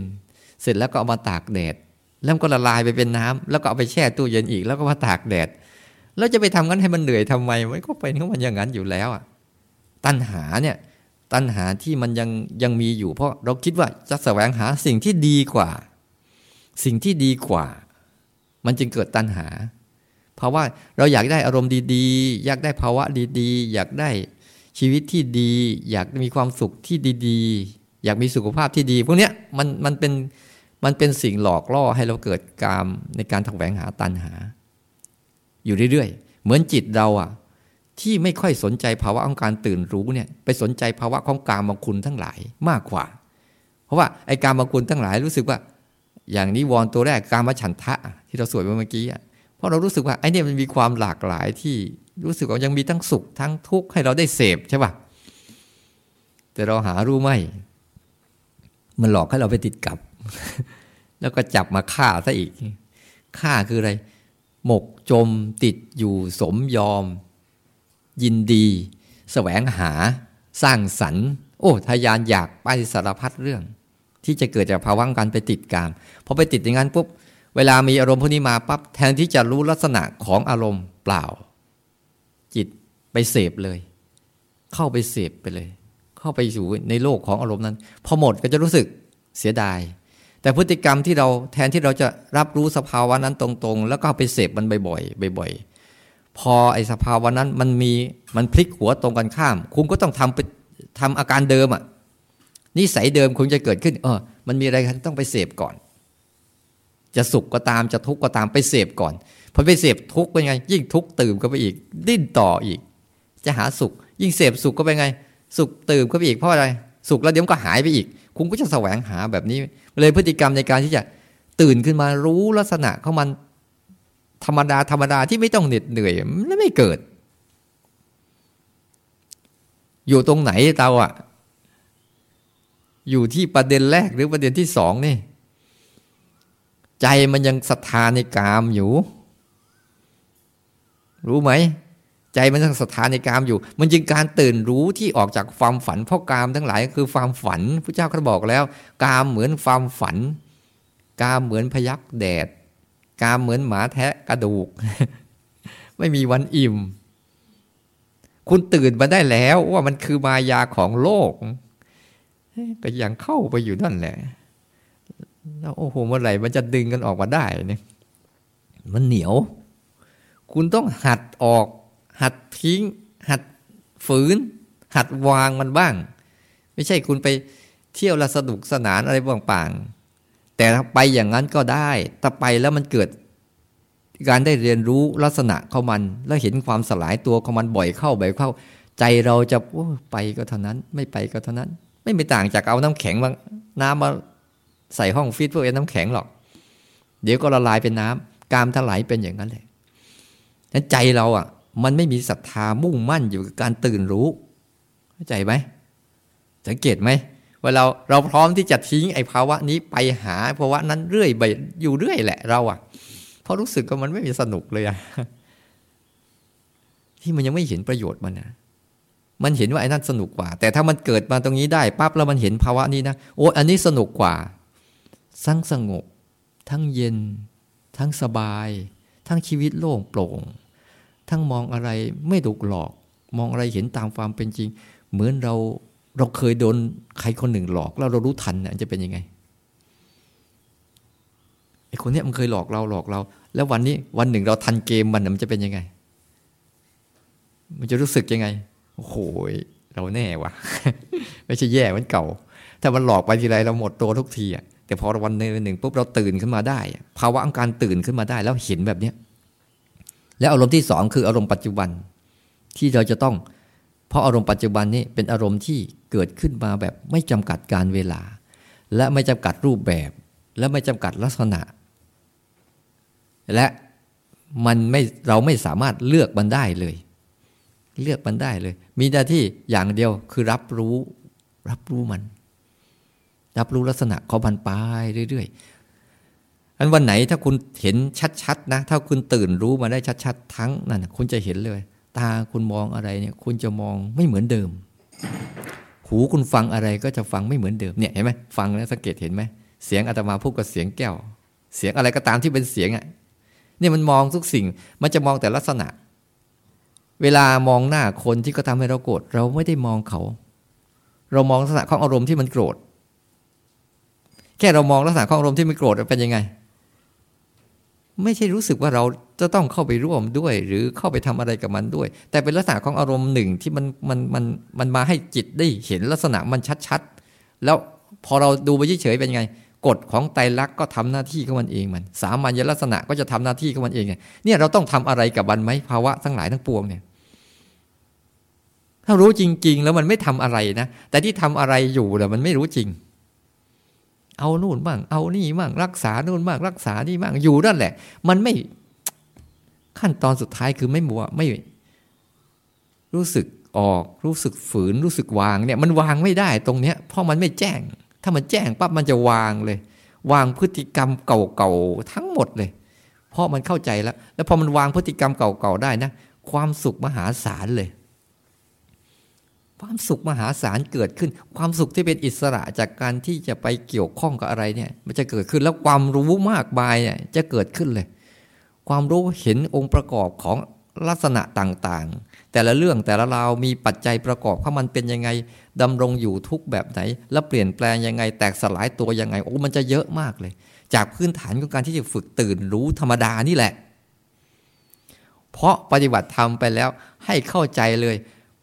[0.62, 1.74] เสร็จแล้วก็เอามาตากแดด
[2.24, 5.48] แล้วก็ละลายไปเป็นน้ำแล้วก็เอาไปแช่ตู้เย็นอีก แล้วก็มาตากแดด
[6.18, 9.22] แล้วจะไปทำงั้นให้มันเหนื่อยทำไมมันก็เป็นของมันอย่างนั้นอยู่แล้วอะ
[10.04, 10.76] ตัณหาเนี่ย
[11.32, 12.28] ตัณหาที่มันยัง
[12.62, 15.70] ยังมีอยู่ เพราะเราคิดว่าจะแสวงหาสิ่งที่ดีกว่า
[16.84, 17.66] สิ่งที่ดีกว่า
[18.66, 19.46] มันจึงเกิดตัณหา
[20.38, 20.62] ภาะวะ
[20.98, 23.04] เราอยากได้อารมณ์ดีๆ อยากได้ภาวะ
[23.38, 24.10] ดีๆ อยากได้
[24.78, 25.52] ชีวิตที่ดี
[25.90, 27.40] อยากมีความสุขที่ดี
[27.72, 30.12] ๆ อยากมีสุขภาพที่ดี พวกเนี้ยมันมันเป็น
[30.84, 32.86] มันเป็นสิ่งหลอกล่อให้เราเกิดกาม
[33.16, 34.32] ในการถกแหวงหาตันหา
[35.64, 37.30] อยู่เรื่อยๆ เหมือนจิตเราอะ
[38.00, 43.04] ที่ไม่ค่อยสนใจภาวะของการตื่นรู้เนี่ยไปสนใจภาวะของกามบางคุณทั้งหลายมากกว่า
[43.86, 45.58] เพราะว่าไอ้กามบางคุณทั้งหลายรู้สึกว่า
[46.32, 47.94] อย่างนี้วอนตัวแรกกามฉันทะ
[48.28, 49.20] ที่เราสวดเมื่อกี้อะ
[49.56, 51.76] เพราะเรารู้สึกว่าไอ้นี่มันมีความหลากหลายที่
[52.24, 54.90] รู้สึกว่ายังมีทั้งสุขทั้งทุกข์ให้เราได้เสพใช่ป่ะ
[56.54, 57.30] แต่เราหารู้ไหม
[59.00, 59.98] มันหลอกให้เราไปติดกับ
[61.20, 62.50] แล้วก็จับมาฆ่าซะอีก
[63.38, 63.92] ฆ่าคืออะไร
[64.66, 65.28] หมกจม
[65.64, 67.04] ติดอยู่สมยอม
[68.22, 68.70] ยินดีส
[69.32, 69.90] แสวงหา
[70.62, 71.26] สร้างสรรค์
[71.60, 73.62] โอ้ทยานอยากไปสารพัดเรื่อง
[74.24, 75.90] ที่จะเกิดจากภาวะการไปติดกาม
[76.26, 77.06] พอไปติดอย่างนั้นปุ๊บ
[77.56, 81.24] เวลามีอารมณ์พวกนี้มาปั๊บแทนที่จะรู้ลักษณะของอารมณ์เปล่า
[82.54, 82.66] จิต
[83.12, 83.78] ไปเสพเลย
[84.74, 85.68] เข้าไปเสพไปเลย
[86.18, 87.76] เข้าไปอยู่ในโลกของอารมณ์นั้น
[88.06, 88.86] พอหมดก็จะรู้สึก
[89.38, 89.78] เสียดาย
[90.48, 97.92] แต่พฤติกรรมที่เราแทนที่เราจะรับรู้สภาวะนั้นตรงๆ แล้วก็ไปเสพมันบ่อยๆบ่อยๆ พอไอ้สภาวะนั้นมันมี
[98.36, 100.38] มันพลิกหัวตรงกันข้าม คุณก็ต้องทำไป
[101.00, 101.82] ทำอาการเดิมอะ
[102.78, 104.18] นิสัยเดิมคุณจะเกิดขึ้น เออ
[104.48, 105.74] มันมีอะไรต้องไปเสพก่อน
[107.16, 109.14] จะสุขก็ตามจะทุกข์ก็ตามไปเสพก่อน
[109.54, 111.74] พอไปเสพทุกข์เป็นไง ยิ่งทุกข์ตื่มก็ไปอีก
[112.08, 112.80] ดิ้นต่ออีก
[113.44, 115.06] จะหาสุข ยิ่งเสพสุขก็เป็นไง
[115.56, 116.66] สุขตื่มก็ไปอีกเพราะอะไร
[117.08, 118.06] สุขแล้วเดี๋ยวก็หายไปอีก
[118.38, 119.58] คุณก็จะแสวงหาแบบนี้
[120.00, 121.02] เลยพฤติกรรมในการที่จะ
[121.60, 123.28] ตื่นขึ้นมารู้ลักษณะของมัน
[124.44, 126.98] ธรรมดาธรรมดาที่ไม่ต้องเหน็ดเหนื่อยมันไม่เกิด
[130.08, 131.12] อยู่ตรงไหนเราอะ
[133.10, 135.16] อยู่ที่ประเด็นแรกหรือประเด็นที่สองนี่
[137.02, 138.90] ใจมันยังศรัทธาในกามอยู่
[141.28, 141.52] รู้ไหม
[142.38, 148.62] ใจมันยังศรัทธาในกามอยู่ มันจึงการตื่นรู้ที่ออกจากความฝันเพราะกามทั้งหลายคือความฝันพระเจ้าก็บอกแล้ว
[149.04, 150.16] กามเหมือนความฝัน
[151.22, 152.46] กามเหมือนพยักแดด
[153.22, 154.68] กามเหมือนหมาแทะกระดูก
[155.98, 156.74] ไม่มีวันอิ่ม
[158.48, 161.32] คุณตื่นมาได้แล้วว่ามันคือมายาของโลก
[162.82, 164.16] ก็ยังเข้าไปอยู่นั่นแหละ
[165.60, 167.80] แล้วโอ้โหเมื่อไหร่มันจะดึงกันออกมาได้เนี่ย
[168.94, 169.34] มันเหนียว
[170.52, 171.66] คุณต้องหัดออก
[172.22, 172.80] หัดทิ้ง
[173.30, 173.42] หัด
[174.06, 174.36] ฝืน
[174.96, 175.94] หัดวางมันบ้าง
[176.74, 177.28] ไม่ใช่คุณไป
[177.94, 179.16] เที่ยวละสนุกสนานอะไร
[179.50, 181.90] บางๆ แต่ไปอย่างนั้นก็ได้
[182.22, 183.08] ถ้าไปแล้วมันเกิด
[184.28, 188.50] การได้เรียนรู้ลักษณะของมัน แล้วเห็นความสลายตัวของมันบ่อยเข้าบ่อยเข้า
[188.98, 189.58] ใจเราจะ
[190.12, 191.68] ไปก็เท่านั้น ไม่ไปก็เท่านั้น
[192.04, 193.30] ไม่มีต่างจากเอาน้ำแข็งมา
[193.82, 194.10] น้ำมา
[194.96, 196.26] ใส่ห้องฟิตเพื่อเป็นน้ำแข็งหรอก
[197.24, 199.64] เดี๋ยวก็ละลายเป็นน้ำกามถลายเป็นอย่างนั้นแหละ
[200.72, 201.46] นั้นใจเราอะ
[201.84, 204.26] มันไม่มีศรัทธามุ่งมั่นอยู่กับการตื่นรู้
[205.12, 205.52] เข้าใจไหม
[206.68, 207.10] สังเกตไหม
[207.62, 211.42] ว่าเราเราพร้อมที่จะทิ้งไอ้ภาวะนี้ไปหาภาวะนั้นเรื่อยไป
[211.82, 212.78] อยู่เรื่อยแหละเราอะ
[213.42, 214.96] เพราะรู้สึกว่ามันไม่มีสนุกเลยอะ
[217.22, 218.50] ที่มันยังไม่เห็นประโยชน์มันนะ
[219.44, 224.34] มันเห็นว่าไอ้นั่นสนุกกว่า แต่ถ้ามันเกิดมาตรงนี้ได้ปั๊บแล้วมันเห็นภาวะนี้นะโอ้อันนี้สนุกกว่า
[225.46, 226.04] ทั้งสงบ
[226.70, 227.16] ทั้งเย็น
[227.98, 228.68] ทั้งสบาย
[229.28, 230.40] ทั้งชีวิตโล่งโปร่ง
[231.30, 231.88] ทั้งมองอะไร
[232.28, 232.90] ไม่ถูกหลอก
[233.38, 234.68] มองอะไรเห็นตามความเป็นจริง
[235.12, 235.54] เหมือนเรา
[236.18, 236.76] เราเคยโดน
[237.20, 239.18] ใครคนหนึ่งหลอกแล้วเรารู้ทันเนี่ยจะเป็นยังไง
[241.88, 243.20] ไอ้คนนี้มันเคยหลอกเราหลอกเรา
[243.54, 245.78] แล้ววันนี้วันหนึ่งเราทันเกมมันมันจะเป็นยังไง
[247.78, 248.46] มันจะรู้สึกยังไง
[248.96, 249.16] โอ้โห
[249.94, 250.50] เราแน่วะ
[251.46, 252.24] ไม่ใช่แย่เหมือนเก่า
[252.80, 256.80] ถ้ามันหลอกไปทีไรเราหมดตัวทุกทีอะแต่พอวันหนึ่งปุ๊บเราตื่นขึ้นมาได้
[257.18, 259.14] ภาวะองการตื่นขึ้นมาได้ แล้วเห็นแบบเนี้ย
[260.40, 261.88] แล้วอารมณ์ที่สองคืออารมณ์ปัจจุบัน
[262.76, 263.34] ที่เราจะต้อง
[264.08, 265.78] เพราะอารมณ์ปัจจุบันนี้เป็นอารมณ์ที่
[266.12, 268.20] เกิดขึ้นมาแบบไม่จำกัดการเวลา
[268.96, 270.10] และไม่จำกัดรูปแบบ
[270.58, 271.60] และไม่จำกัดลักษณะ
[273.54, 273.66] และ
[274.66, 276.96] มันไม่เราไม่สามารถเลือกมันได้เลย
[278.02, 280.94] เลือกมันได้เลย มีหน้าที่อย่างเดียวคือรับรู้
[281.70, 282.22] รับรู้มัน
[283.58, 284.70] รับรู้ลักษณะของมันไป
[285.30, 285.67] เรื่อยๆ
[286.78, 287.96] อันวันไหนถ้าคุณเห็น
[288.42, 291.80] ชัดๆนะ ถ้าคุณตื่นรู้มาได้ชัดๆ ทั้งนั่นคุณจะเห็นเลย
[292.18, 294.68] ตาคุณมองอะไรเนี่ย คุณจะมองไม่เหมือนเดิม
[296.08, 299.42] หูคุณฟังอะไรก็จะฟังไม่เหมือนเดิมเนี่ยเห็นไหมฟังแล้วสังเกตเห็นไหม
[299.86, 301.14] เสียงอาตมาพูดกับเสียงแก้ว
[301.76, 303.04] เสียงอะไรก็ตามที่เป็นเสียงอะ
[303.78, 304.64] เนี่ยมันมองทุกสิ่ง
[305.02, 305.86] มันจะมองแต่ลักษณะ
[307.22, 310.20] เวลามองหน้าคนที่ก็ทำให้เราโกรธเราไม่ได้มองเขา
[311.32, 312.76] เรามองลักษณะของอารมณ์ที่มันโกรธ
[314.58, 316.38] แค่เรามองลักษณะของอารมณ์ที่มันโกรธเป็นยังไง
[318.22, 319.04] ไม่ใช่รู้สึกว่าเรา
[319.40, 324.44] จะต้องเข้าไปร่วมด้วย หรือเข้าไปทำอะไรกับมันด้วย แต่เป็นลักษณะของอารมณ์หนึ่งที่มันมันมัน
[324.78, 327.76] มันมาให้จิตได้เห็นลักษณะมันชัดๆ แล้ว
[328.26, 329.42] พอเราดูไปเฉยๆเป็นไง
[329.86, 334.06] กฎของไตรลักษณ์ก็ทำหน้าที่ของมันเองมัน สามัญลักษณะก็จะทำหน้าที่ของมันเอง
[334.44, 337.02] เนี่ยเราต้องทำอะไรกับมันไหมภาวะทั้งหลายทั้งปวงเนี่ย
[339.06, 342.88] ถ้ารู้จริง ๆ แล้วมันไม่ทำอะไรนะแต่ที่ทำอะไรอยู่แต่มันไม่รู้จริง
[344.38, 347.92] เอานู่นบ้างเอานี่บ้างรักษานู่นบ้างรักษานี่บ้างอยู่นั่นแหละ
[348.28, 348.52] มันไม่
[349.98, 351.46] ขั้นตอนสุดท้ายคือไม่มัวไม่
[353.14, 353.46] รู้สึก
[353.78, 357.80] ออกรู้สึกฝืนรู้สึกวางเนี่ย มันวางไม่ได้ตรงเนี้ย เพราะมันไม่แจ้ง
[358.22, 359.78] ถ้ามันแจ้งปั๊บมันจะวางเลย
[360.32, 362.70] วางพฤติกรรมเก่าๆทั้งหมดเลย
[363.30, 366.10] เพราะมันเข้าใจแล้ว แล้วพอมันวางพฤติกรรมเก่าๆได้นะ
[366.50, 367.88] ความสุขมหาศาลเลย
[369.80, 378.06] ความสุขมหาศาลเกิดขึ้น ความสุขที่เป็นอิสระจากการที่จะไปเกี่ยวข้องกับอะไรเนี่ย มันจะเกิดขึ้นแล้วความรู้มากมายเนี่ยจะเกิดขึ้นเลย
[378.88, 380.58] ความรู้เห็นองค์ประกอบของ
[381.08, 385.28] ลักษณะต่างๆ แต่ละเรื่องแต่ละราวมีปัจจัยประกอบข้ามันเป็นยังไง
[385.82, 387.00] ดำรงอยู่ทุกแบบไหน
[387.32, 390.52] แล้วเปลี่ยนแปลงยังไง แตกสลายตัวยังไง โอ้มันจะเยอะมากเลย
[390.94, 393.72] จากพื้นฐานของการที่จะฝึกตื่นรู้ธรรมดานี่แหละ
[395.52, 396.88] เพราะปฏิบัติธรรมไปแล้ว
[397.26, 398.16] ให้เข้าใจเลย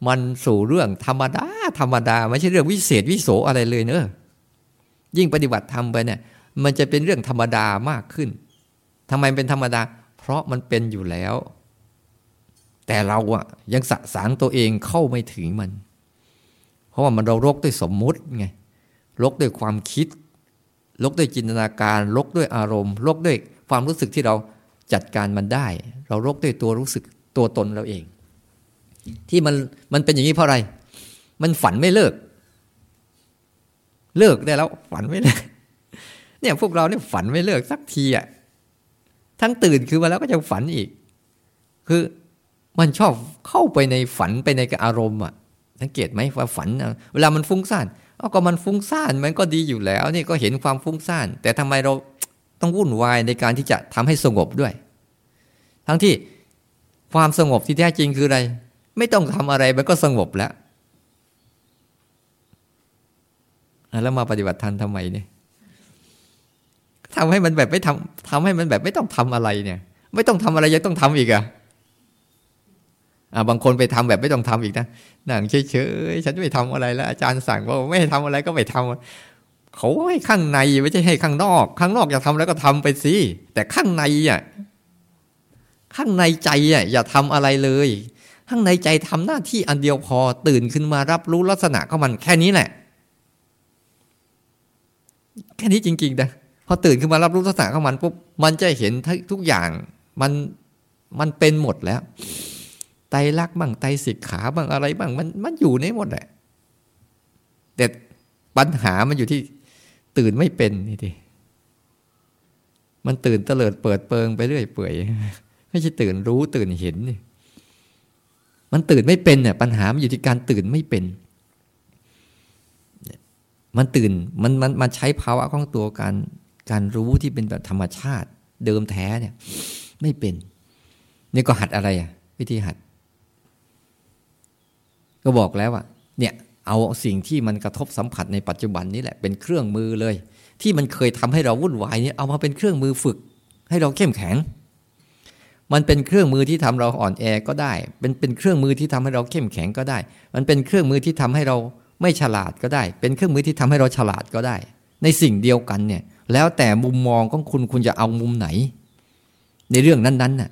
[0.08, 1.46] มันสู่เรื่องธรรมดา
[1.80, 4.10] ธรรมดาไม่ใช่เรื่องวิเศษวิโสอะไรเลยเนอะ
[5.18, 6.20] ยิ่งปฏิบัติธรรมไปเนี่ย
[6.64, 8.30] มันจะเป็นเรื่องธรรมดามากขึ้น
[9.10, 9.82] ทำไมเป็นธรรมดา
[10.20, 11.36] เพราะมันเป็นอยู่แล้ว
[12.88, 15.72] แต่เราอะยังสะสางตัวเองเข้าไม่ถึงมัน
[16.90, 18.46] เพราะว่ามันเรารกด้วยสมมุติไง
[19.24, 20.08] รกด้วยความคิด
[21.04, 23.38] ลกด้วยจินตนาการลกด้วยอารมณ์ลกด้วย
[23.70, 24.36] ความรู้สึกที่เรา
[24.94, 25.68] จัดการมันได้
[26.10, 27.04] เราลกด้วยตัวรู้สึก
[27.38, 28.04] ตัวตนเราเอง
[29.30, 29.56] ที่มัน
[29.94, 30.58] มันเป็นอย่างนี้เพราะอะไร
[31.42, 32.14] มันฝันไม่เลิก
[34.20, 35.42] เลิกได้แล้ว ฝันไม่เลิก
[36.42, 38.26] เนี่ยพวกเราเนี่ยฝันไม่เลิกสักทีอะ
[39.42, 40.88] ทั้งตื่นคือมาแล้วก็จะฝันอีก
[41.88, 42.02] คือ
[42.80, 43.14] มันชอบ
[43.48, 45.34] เข้าไปในฝันไปในอารมณ์อะ
[45.82, 46.70] สังเกตไหมว่าฝัน
[47.14, 47.86] เวลามันฟุ้งซ่าน
[48.18, 51.94] เอาก็มันฟุ้งซ่านมันก็ดีอยู่แล้ว นี่ก็เห็นความฟุ้งซ่าน แต่ทำไมเรา
[52.62, 54.74] ต้องวุ่นวายในการที่จะทำให้สงบด้วย
[55.88, 56.14] ทั้งที่
[57.14, 58.40] ความสงบที่แท้จริงคืออะไร
[58.98, 60.52] ไม่ต้องทำอะไรมันก็สงบแล้ว
[64.04, 65.26] แล้วมาปฏิบัติธรรมทำไมเนี่ย
[67.16, 69.80] ทำให้มันแบบไม่ทำทำให้มันแบบไม่ต้องทำอะไรเนี่ย
[70.16, 71.44] ไม่ต้องทำอะไรยังต้องทำอีกอะ
[73.50, 74.86] บางคนไปทำแบบไม่ต้องทำอีกนะ
[75.30, 75.76] นั่งเฉ
[76.12, 83.16] ยๆฉันไม่ทำอะไรแล้ว อาจารย์สั่งว่าไม่ให้ทำอะไรก็ไม่ทำเขาให้ข้างในไม่ใช่ให้ข้างนอก ข้างนอกอยากทำแล้วก็ทำไปสิ
[83.54, 84.42] แต่ข้างในอะ
[85.96, 87.90] ข้างในใจอะอย่าทำอะไรเลย
[88.50, 92.70] ข้างในใจทำหน้าที่อันเดียวพอตื่นขึ้นมารับรู้ลักษณะของมันแค่นี้แหละ
[95.58, 96.30] แค่นี้จริงๆนะ
[96.68, 98.94] พอตื่นขึ้นมารับรู้ลักษณะของมันปุ๊บมันจะเห็น
[99.32, 99.70] ทุกอย่าง
[100.22, 100.32] มัน
[101.20, 102.02] มันเป็นหมดแล้ว
[103.10, 106.26] ไตรักบ้างไตสิกขาบ้างอะไรบ้างมันมันอยู่ในหมดแหละ
[107.76, 107.86] แต่
[108.58, 109.40] ปัญหามันอยู่ที่
[110.18, 111.12] ตื่นไม่เป็นนี่ที
[113.06, 114.94] มันตื่นเตลิดเปิดเปิงไปเรื่อยเปื่อย
[115.70, 117.18] ไม่ใช่ตื่นรู้ตื่นเห็นนี่
[118.76, 121.04] มันตื่นไม่เป็นเนี่ยปัญหามันอยู่ที่การตื่นไม่เป็น
[123.78, 124.12] มันตื่น
[124.44, 126.16] มันมันมันใช้ภาวะของตัวการ
[126.72, 128.28] การรู้ที่เป็นแบบธรรมชาติ
[128.66, 129.34] เดิมแท้เนี่ย
[130.02, 130.34] ไม่เป็น
[131.34, 132.10] นี่ก็หัดอะไรอะ
[132.40, 132.76] วิธีหัด
[135.24, 135.84] ก็บอกแล้วว่า
[136.20, 136.34] เนี่ย
[136.68, 140.16] เอาสิ่งที่มันกระทบสัมผัสในปัจจุบันนี้แหละเป็นเครื่องมือเลย
[140.62, 143.18] ที่มันเคยทำให้เราวุ่นวายเนี่ยเอามาเป็นเครื่องมือฝึก
[143.70, 144.36] ให้เราเข้มแข็ง
[145.74, 149.98] มันเป็นเครื่องมือที่ทำเราอ่อนแอก็ได้ เป็นเป็นเครื่องมือที่ทำให้เราเข้มแข็งก็ได้
[150.36, 151.58] มันเป็นเครื่องมือที่ทำให้เรา
[152.02, 154.56] ไม่ฉลาดก็ได้ เป็นเครื่องมือที่ทำให้เราฉลาดก็ได้
[155.04, 156.02] ในสิ่งเดียวกันเนี่ย
[156.34, 158.48] แล้วแต่มุมมองของคุณคุณจะเอามุมไหน
[159.72, 160.52] ในเรื่องนั้นๆน่ะ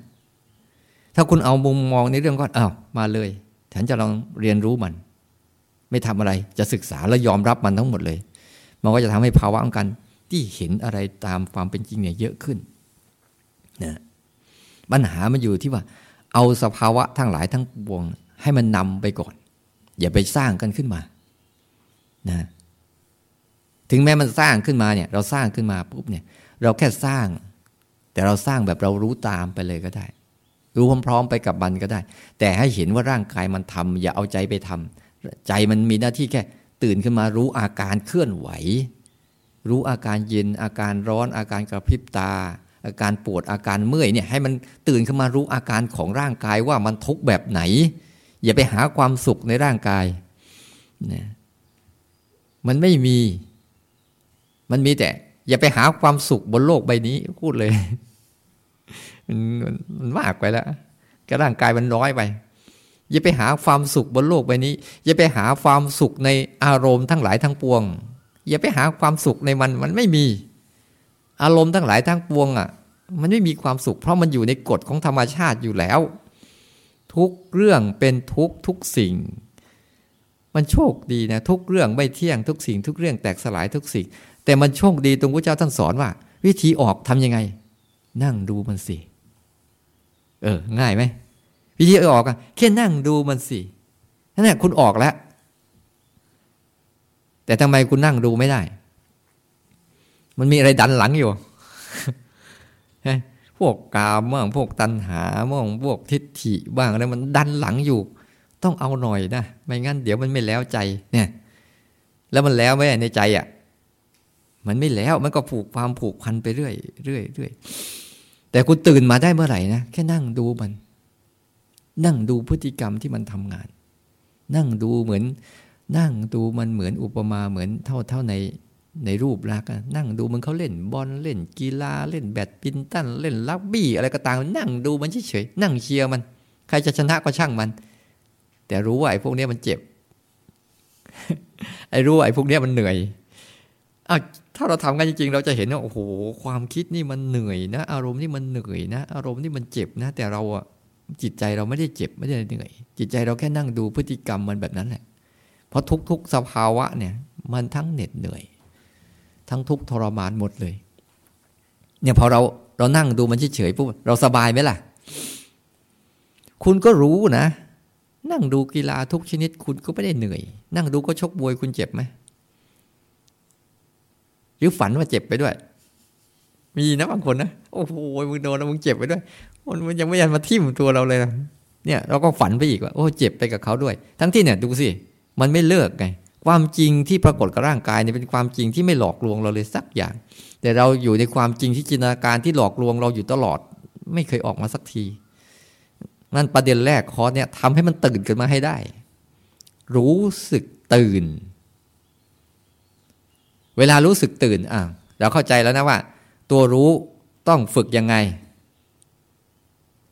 [1.14, 3.28] ถ้าคุณเอามุมมองในเรื่องก็อ้าวมาเลย
[3.74, 4.92] ฉันจะลองเรียนรู้มัน
[5.90, 8.18] ไม่ทำอะไร จะศึกษาและยอมรับมันทั้งหมดเลย
[8.82, 9.86] มันก็จะทำให้ภาวะของการ
[10.30, 12.58] ที่เห็นอะไรตามความเป็นจริงเนี่ยเยอะขึ้น
[14.92, 15.82] ปัญหามันอยู่ที่ว่า
[16.34, 18.02] เอาสภาวะทั้งหลายทั้งปวง
[18.42, 19.34] ให้มันนำไปก่อน
[20.00, 21.00] อย่าไปสร้างกันขึ้นมา
[22.28, 22.46] นะ
[23.90, 26.24] ถึงแม้มันสร้างขึ้นมาเนี่ย เราสร้างขึ้นมาปุ๊บเนี่ย
[26.62, 27.26] เราแค่สร้าง
[28.12, 30.06] แต่เราสร้างแบบเรารู้ตามไปเลยก็ได้
[30.76, 32.00] รู้พร้อมๆ ไปกับมันก็ได้
[32.38, 36.42] แต่ให้เห็นว่าร่างกายมันทำอย่าเอาใจไปทำใจมันมีหน้าที่แค่
[36.82, 38.48] ตื่นขึ้นมารู้อาการเคลื่อนไหว
[39.68, 42.32] รู้อาการเย็นอาการร้อนอาการกระพริบตา
[42.86, 44.52] อาการปวดอาการเมื่อยเนี่ยให้มัน
[44.88, 47.60] ตื่นขึ้นมารู้อาการของร่างกายว่ามันทุกแบบไหน
[48.44, 50.04] อย่าไปหาความสุขในร่างกาย
[51.12, 51.26] นี่ย
[52.66, 53.18] มันไม่มี
[54.70, 55.08] มันมีแต่
[55.48, 57.70] อย่าไปหาความสุขบนโลกใบนี้พูดเลย
[59.26, 59.38] มัน
[59.98, 60.66] มันมากไปแล้ว
[61.28, 62.20] ก็ร่างกายมันร้อยไป
[63.10, 64.74] อย่าไปหาความสุขบนโลกใบนี้
[65.04, 66.28] อย่าไปหาความสุขใน
[66.64, 67.82] อารมณ์ทั้งหลายทั้งปวง
[68.48, 70.24] อย่าไปหาความสุขในมันมันไม่มี
[71.42, 72.68] อารมณ์ทั้งหลายทั้งปวงอะ
[73.20, 76.00] มันไม่มีความสุข เพราะมันอยู่ในกฎของธรรมชาติอยู่แล้ว
[77.14, 79.14] ทุกเรื่องเป็นทุกทุกสิ่ง
[80.54, 84.06] มันโชคดีนะทุกเรื่องไม่เที่ยงทุกสิ่ง ทุกเรื่องแตกสลายทุกสิ่ง
[84.44, 86.10] แต่มันโชคดีตรงพระเจ้าท่านสอนว่า
[86.46, 87.38] วิธีออกทํำยังไง
[88.22, 88.96] นั่งดูมันสิ
[90.42, 91.02] เออ ง่ายไหม
[91.78, 93.60] วิธีออกอะแค่นั่งดูมันสิ
[94.34, 95.14] นั่นแหละคุณออกแล้ว
[97.46, 98.60] แต่ทำไมคุณนั่งดูไม่ได้
[100.38, 101.30] มันมีอะไรดันหลังอยู่
[103.58, 108.00] พวกกามบ้างพวกตัณหาบ้างพวกทิฏฐิบ้างอะไรมันดันหลังอยู่
[108.62, 110.78] ต้องเอาหน่อยนะ ไม่งั้นเดี๋ยวมันไม่แล้วใจ
[111.12, 111.28] เนี่ย
[112.32, 113.46] แล้วมันแล้วไหมในใจอะ่ะ
[114.66, 116.74] มันไม่แล้วมันก็ผูกความผูกพันไปเรื่อย
[117.04, 117.50] เรื่อยเรื่อย
[118.50, 120.72] แต่คุณตื่นมาได้เมื่อไหร่นะแค่นั่งดูมัน
[122.04, 123.68] นั่งดูพฤติกรรมที่มันทำงาน
[124.56, 125.24] นั่งดูเหมือน
[125.98, 128.34] นั่งดูมันเหมือนอุปมาเหมือนเท่าเท่าใน
[129.04, 136.20] ในรูปลักษณ์นั่งดูมันเขาเล่นบอลเล่นกีฬาเล่นแบดมินตันเล่นลักบี้อะไรก็ตามนั่งดูมันเฉยๆนั่งเชียร์มัน
[136.68, 137.68] ใครจะชนะก็ช่างมัน
[138.66, 139.78] แต่รู้ว่าไอ้พวกนี้มันเจ็บ
[141.90, 142.96] ไอ้รู้ว่าไอ้พวกนี้มันเหนื่อย
[144.08, 144.20] อ้าว
[144.56, 145.98] ถ้าเราทำกันจริงๆ เราจะเห็นว่าโอ้โห
[146.42, 150.64] ความคิดนี่มันเหนื่อยนะ อารมณ์นี่มันเหนื่อยนะ อารมณ์นี่มันเจ็บนะ แต่เราอะ
[151.22, 155.02] จิตใจเราไม่ได้เจ็บไม่ได้เหนื่อย จิตใจเราแค่นั่งดูพฤติกรรมมันแบบนั้นแหละ
[155.68, 157.14] เพราะทุก ๆ สภาวะเนี่ย
[157.52, 158.42] มันทั้งเหน็ดเหนื่อย
[159.50, 160.74] ทั้งทุกทรมานหมดเลย
[162.02, 162.40] เนี่ยพอเรา
[162.78, 164.76] เรานั่งดูมันเฉยๆปุ๊บเราสบายไหมล่ะ
[166.64, 167.44] คุณก็รู้นะ
[168.30, 170.40] นั่งดูกีฬาทุกชนิด คุณก็ไม่ได้เหนื่อย
[170.76, 172.02] นั่งดูก็ชกมวยคุณเจ็บไหม
[174.58, 175.54] หรือฝันว่าเจ็บไปด้วย
[176.76, 177.94] มีนะบางคนนะโอ้โห
[178.30, 179.22] มึงโดนแล้วมึงเจ็บไปด้วย
[179.86, 181.30] มันยังไม่ยันมาทิ่มตัวเราเลยนะ
[181.86, 184.88] เนี่ยเราก็ฝันไปอีกว่าโอ้เจ็บไปกับเขาด้วย ทั้งที่เนี่ยดูสิ
[185.40, 186.04] มันไม่เลิกไง
[186.46, 190.14] ความจริงที่ปรากฏกับร่างกายเนี่ยเป็นความจริงที่ไม่หลอกลวงเราเลยสักอย่าง
[190.60, 193.58] แต่เราอยู่ในความจริงที่จินตนาการที่หลอกลวงเราอยู่ตลอด
[194.14, 195.04] ไม่เคยออกมาสักที
[196.34, 198.76] นั่นประเด็นแรกคอเนี่ยทำให้มันตื่นขึ้นมาให้ได้
[199.96, 200.18] รู้
[200.50, 200.64] สึก
[200.94, 201.24] ตื่น
[203.78, 204.80] เวลารู้สึกตื่นอะ
[205.18, 205.98] เราเข้าใจแล้วนะว่า
[206.50, 206.90] ตัวรู้
[207.48, 208.14] ต้องฝึกยังไง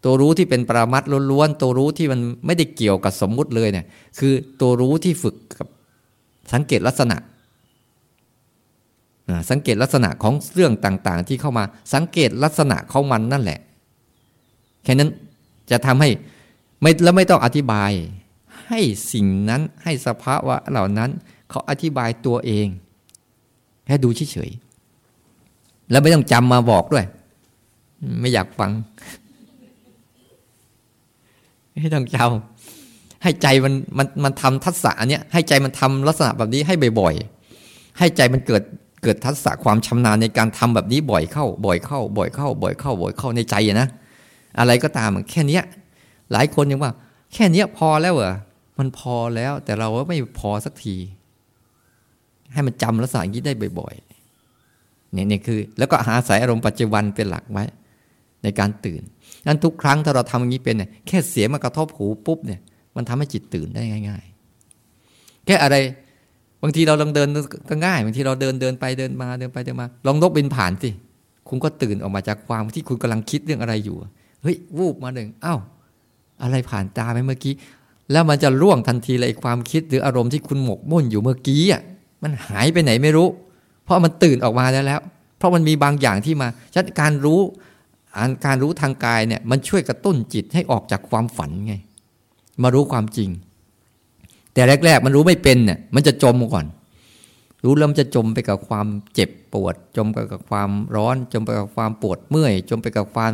[0.05, 3.87] ตัวรู้ที่เป็นปรามัดล้วนๆตัวรู้ที่มันไม่ได้เกี่ยวกับสมมุติเลยเนี่ย
[4.18, 5.66] คือตัวรู้ที่ฝึกกับ
[6.53, 7.16] สังเกตลักษณะ
[9.51, 11.64] สังเกตลักษณะของเรื่องต่างๆ ที่เข้ามา
[11.95, 13.61] สังเกตลักษณะของมันนั่นแหละ
[14.84, 15.11] แค่นั้น
[15.70, 16.09] จะทำให้
[16.80, 17.90] ไม่แล้วไม่ต้องอธิบาย
[18.66, 18.80] ให้
[19.12, 21.11] สิ่งนั้นให้สภาวะเหล่านั้น
[21.51, 22.66] เขาอธิบายตัวเอง
[23.86, 27.07] แค่ดูเฉยๆแล้วไม่ต้องจำมาบอกด้วย
[28.20, 28.70] ไม่อยากฟัง
[31.82, 32.51] ไม่ต้องจำ
[33.22, 38.62] ให้ใจมันมันมันทำทัศน์เนี้ยให้ใจมันทำลักษณะแบบนี้ให้บ่อยๆ ให้ใจมันเกิด
[39.02, 43.88] เกิดทัศน์ความชำนาญในการทำแบบนี้บ่อยเข้า บ่อยเข้า บ่อยเข้า บ่อยเข้า บ่อยเข้าในใจนะ
[44.58, 45.62] อะไรก็ตามแค่เนี้ย
[46.32, 46.92] หลายคนยังว่า
[47.32, 48.34] แค่เนี้ยพอแล้วเหรอ
[48.78, 50.96] มันพอแล้วแต่เราก็ไม่พอสักที
[52.52, 57.64] ให้มันจำลักษณะนี้ได้บ่อยๆเนี่ยนี่คือ แล้วก็หาสายอารมณ์ปัจจุบันเป็นหลักไว้
[58.42, 59.02] ในการตื่น
[59.46, 62.60] นั้นทุกครั้งถ้าเราทำอย่างนี้เป็นเนี่ยแค่เสียงมากระทบหูปุ๊บเนี่ย
[62.97, 64.24] มันทำให้จิตตื่นได้ง่าย
[64.84, 65.76] ๆ แค่อะไร
[66.62, 67.28] บางทีเราลองเดิน
[67.68, 70.90] ก็ง่าย บางทีเราเดินเดินไปเดินมาเดินไปเดินมา ลองนกบินผ่านสิ
[71.49, 73.97] คุณก็ตื่นออกมาจากความที่คุณกำลังคิดเรื่องอะไรอยู่
[74.43, 75.61] เฮ้ย วูบมาหนึ่งอ้าว
[76.43, 77.55] อะไรผ่านตาไปเมื่อกี้
[78.12, 81.82] แล้วมันจะร่วงทันทีเลยความคิดหรืออารมณ์ที่คุณหมกมุ่นอยู่เมื่อกี้อะ
[82.22, 83.28] มันหายไปไหนไม่รู้
[83.84, 85.01] เพราะมันตื่นออกมาแล้วแล้ว
[85.38, 87.40] เพราะมันมีบางอย่างที่มาชัดการรู้
[88.47, 91.74] การรู้ทางกายเนี่ย มันช่วยกระตุ้นจิตให้ออกจากความฝันไง
[92.62, 93.30] มารู้ความจริง
[94.55, 96.66] แต่แรก ๆ มันรู้ไม่เป็นเนี่ยมันจะจมก่อน
[97.64, 103.32] รู้แล้วมันจะจมไปกับความเจ็บปวด จมไปกับความร้อน จมไปกับความปวดเมื่อย จมไปกับความ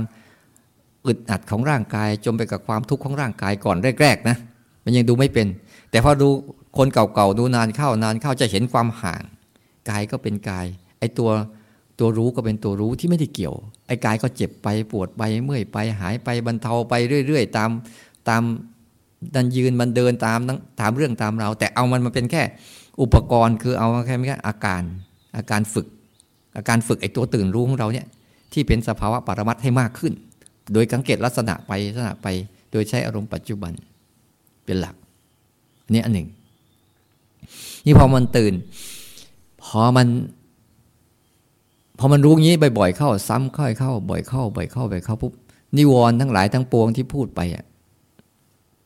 [1.07, 4.37] อึดอัดของร่างกาย จมไปกับความทุกข์ของร่างกายก่อนแรกๆนะ
[4.85, 5.47] มันยังดูไม่เป็น
[5.91, 6.29] แต่พอดู
[6.77, 9.23] คนเก่าๆดูนานเข้านานเข้าจะเห็นความห่าง
[9.91, 10.66] กายก็เป็นกาย
[10.99, 11.31] ไอ้ตัว
[11.99, 13.55] ตัวรู้ก็เป็นตัวรู้ที่ไม่ได้เกี่ยว
[13.87, 16.95] ไอ้กายก็เจ็บไปปวดไปเมื่อยไปหายไปบรรเทาไป
[17.27, 17.71] เรื่อย ๆ ตาม
[18.29, 18.43] ตาม
[19.35, 20.39] ดันยืนมันเดินตาม
[20.81, 22.43] ตามเรื่องตามเรา แต่เอามันมาเป็นแค่
[23.03, 24.83] อุปกรณ์คือเอาแค่แค่อาการ
[25.37, 25.87] อาการฝึก
[26.57, 28.07] อาการฝึกไอ้ตัวตื่นรู้ของเราเนี่ย
[28.53, 30.12] ที่เป็นสภาวะปรมัตให้มากขึ้น
[30.73, 32.27] โดยสังเกตลักษณะไปลักษณะไป
[32.73, 33.73] โดยใช้อารมณ์ปัจจุบัน
[34.64, 34.95] เป็นหลัก
[35.93, 36.29] นี่อันหนึ่ง
[37.85, 38.55] นี่พอมันตื่น
[39.64, 40.09] พอมัน
[41.99, 45.33] พอมันรู้งี้บ่อยๆเข้า ซ้ำค่อยเข้า บ่อยเข้าบ่อยเข้าบ่อยเข้าปุ๊บ
[45.77, 47.64] นิวรณ์ทั้งหลายทั้งปวงที่พูดไปอะ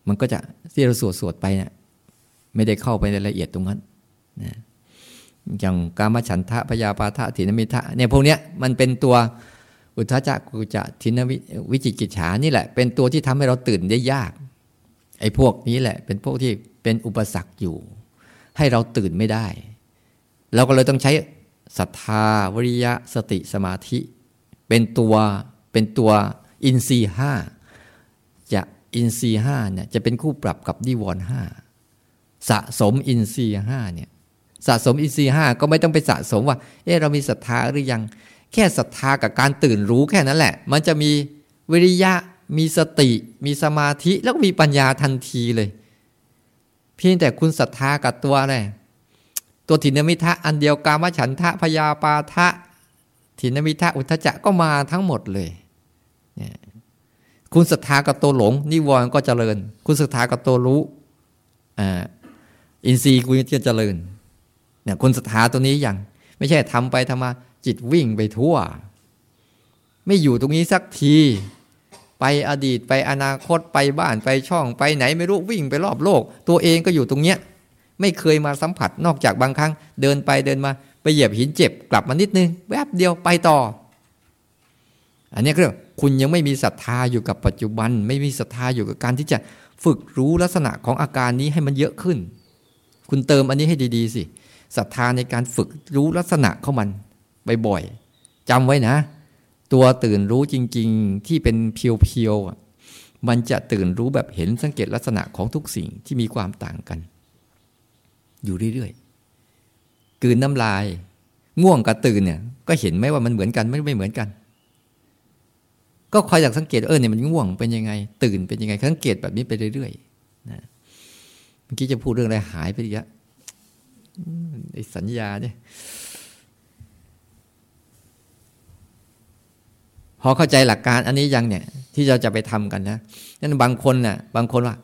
[0.09, 0.39] มันก็จะ
[0.75, 1.71] ที่เราสวดสวดไปเนะี่ย
[2.55, 3.79] ไม่ได้เข้าไปในรายละเอียดตรงนั้น
[4.43, 4.59] นะ
[5.61, 9.17] อย่างกามฉันทะพยาปาทะถินมิทะเนี่ยพวกเนี้ยมันเป็นตัว
[9.97, 11.37] อุทจักกุจะทินวิ
[11.71, 14.33] วิจิกิจฉานี่แหละ เป็นตัวที่ทำให้เราตื่นได้ยาก
[15.21, 17.77] ไอ้พวกนี้แหละ เป็นพวกที่เป็นอุปสรรคอยู่
[18.57, 19.47] ให้เราตื่นไม่ได้
[20.55, 21.13] เราก็เลยต้องใช้
[21.79, 22.25] ศรัทธา
[22.55, 23.99] วิริยะสติสมาธิ
[24.69, 25.15] เป็นตัว
[25.73, 26.13] เป็นตัว
[26.65, 27.33] อินทรีห้า
[28.95, 31.43] อินทรีห้าเนี่ยจะเป็นคู่ปรับกับนิวรณ์ห้า
[32.51, 34.11] สะสมอินทรีห้าเนี่ย
[34.67, 38.03] สะสมอินทรีห้าก็ไม่ต้องไปสะสมว่า เออเรามีศรัทธาหรือยัง
[38.53, 41.11] แค่ศรัทธากับการตื่นรู้แค่นั้นแหละ มันจะมี
[41.73, 42.13] วิริยะ
[42.59, 43.11] มีสติ
[43.45, 45.69] มีสมาธิแล้วก็มีปัญญาทันทีเลย
[46.97, 48.57] เพียงแต่คุณศรัทธากับตัวอะไร
[49.69, 52.49] ตัวถินมิทะอันเดียวกามฉันทะพยาปาทะ
[53.41, 55.51] ถินมิทะอุทจจะก็มาทั้งหมดเลย
[57.55, 60.81] คุณศรัทธากับตัวหลง นิวรณ์ก็เจริญ คุณศรัทธากับตัวรู้
[61.79, 62.03] อ่า
[62.87, 63.95] อินทรีย์คุณจะเจริญ
[64.85, 65.97] เนี่ยคุณศรัทธาตัวนี้อย่าง
[66.39, 67.31] ไม่ใช่ทำไปทำมา
[67.67, 68.57] จิตวิ่งไปทั่ว
[70.07, 71.17] ไม่อยู่ตรงนี้สักที
[72.21, 77.39] ไปอดีตไปอนาคตไปบ้านไปช่องไปไหนไม่รู้วิ่งไปรอบโลก ตัวเองก็อยู่ตรงเนี้ย
[78.01, 79.73] ไม่เคยมาสัมผัสนอกจากบางครั้ง
[80.03, 80.71] เดินไปเดินมา
[81.03, 83.59] ไปเหยียบหินเจ็บกลับมานิดนึง แวบเดียวไปต่อ
[85.35, 89.39] อันนี้ก็เรียกคุณยังไม่มีศรัทธาอยู่กับปัจจุบัน ไม่มีศรัทธาอยู่กับการที่จะ
[89.85, 92.19] ฝึกรู้ลักษณะของอาการนี้ให้มันเยอะขึ้น
[93.11, 94.23] คุณเติมอันนี้ให้ดีๆสิ
[94.77, 96.89] ศรัทธาในการฝึกรู้ลักษณะของมัน
[97.67, 98.95] บ่อยๆจำไว้นะ
[99.73, 106.99] ตัวตื่นรู้จริง ๆ ที่เป็นเพียวๆมันจะตื่นรู้แบบเห็นสังเกตลักษณะของทุกสิ่งที่มีความต่างกัน
[108.45, 110.85] อยู่เรื่อยๆกืนน้ำลาย
[111.63, 114.29] ง่วงกับตื่นเนี่ย ก็เห็นไหมว่ามันเหมือนกันไม่ไม่เหมือนกัน
[116.13, 117.93] ก็คอยอยากสังเกตเออเนี่ยมันง่วงเป็นยังไง
[118.23, 120.59] ตื่นเป็นยังไงสังเกตแบบนี้ไปเรื่อยๆนะ
[121.65, 123.07] เมื่อกี้จะพูดเรื่องอะไรหายไปอีกแล้ว
[124.75, 125.55] ไอ้สัญญาเนี่ย
[130.21, 132.99] พอเข้าใจหลักการอันนี้ยังเนี่ย ที่เราจะไปทำกันนะ
[133.41, 134.77] นั้นบางคนน่ะ บางคนว่า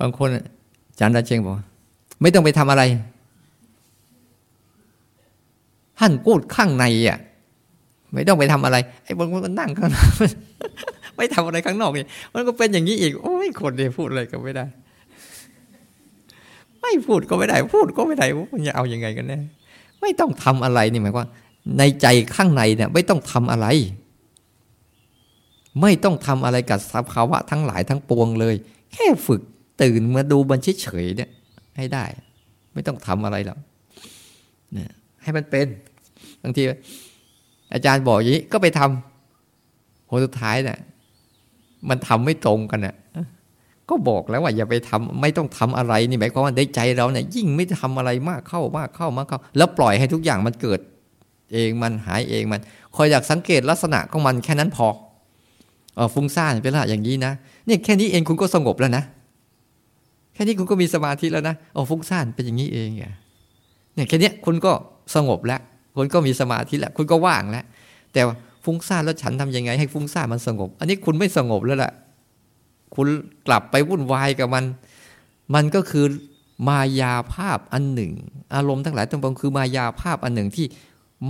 [0.00, 1.54] บางคนอาจารย์ราเชงบอก
[2.22, 2.82] ไม่ต้องไปทำอะไร
[5.98, 7.18] ท่านพูดข้างในอะ
[8.14, 10.12] ไม่ต้องไปทำอะไรไอ้บางคนมันนั่งข้างนอก
[11.16, 14.64] ไม่ทำอะไรข้างนอกนี่มันก็เป็นอย่างนี้อีก โอ้ยคนเนี่ยพูดอะไรก็ไม่ได้
[16.82, 19.38] ไม่พูดก็ไม่ได้ พูดก็ไม่ได้มันจะเอาอยัางไงกันแน่
[20.00, 21.26] ไม่ต้องทำอะไรนี่หมายว่า
[21.78, 23.66] ในใจข้างในเนี่ยไม่ต้องทำอะไร
[25.80, 28.54] ไม่ต้องทำอะไรกับสภาวะทั้งหลายทั้งปวงเลย
[28.92, 29.40] แค่ฝึก
[29.82, 31.30] ตื่นมาดูมันเฉยๆเนี่ย
[31.76, 32.04] ให้ได้
[32.74, 33.58] ไม่ต้องทำอะไรหรอก
[34.72, 34.90] เนี่ย
[35.22, 35.66] ให้มันเป็น
[36.42, 36.62] บางที
[37.72, 40.78] อาจารย์บอกอย่างนี้ก็ไปทำผลสุดท้ายเนี่ย
[41.88, 42.96] มันทำไม่ตรงกันเนี่ย
[43.88, 50.80] ก็บอกแล้วว่าอย่าไปทำไม่ต้องทำอะไรนี่หมายความว่าในใจเราเนี่ย ยิ่งไม่ทำอะไรมากเข้ามากเข้ามากเข้า แล้วปล่อยให้ทุกอย่างมันเกิด
[51.52, 52.60] เองมันหายเองมัน
[52.96, 54.88] คอยอยากสังเกตลักษณะของมันแค่นั้นพอ
[55.94, 57.32] เออฟุ้งซ่านเป็นละอย่างนี้นะ
[57.66, 59.04] เนี่ยแค่นี้เองคุณก็สงบแล้วนะ
[60.34, 64.72] แค่นี้คุณก็มีสมาธิแล้วนะโอ้ฟุ้งซ่านเป็นอย่างนี้เองเนี่ยแค่นี้คุณก็
[65.14, 65.60] สงบแล้ว
[65.98, 67.64] คุณก็มีสมาธิแล้วคุณก็ว่างแล้ว
[68.12, 68.20] แต่
[68.64, 71.92] ฟุ้งซ่านแล้วฉันทํำยังไง ให้ฟุ้งซ่านมันสงบ อันนี้คุณไม่สงบแล้วแหละ
[72.94, 73.06] คุณ
[73.46, 74.64] กลับไปวุ่นวายกับมัน
[75.54, 76.06] มันก็คือ
[76.68, 78.12] มายาภาพอันหนึ่ง
[78.54, 80.66] อารมณ์ทั้งหลายทั้งปวงคือมายาภาพอันหนึ่งที่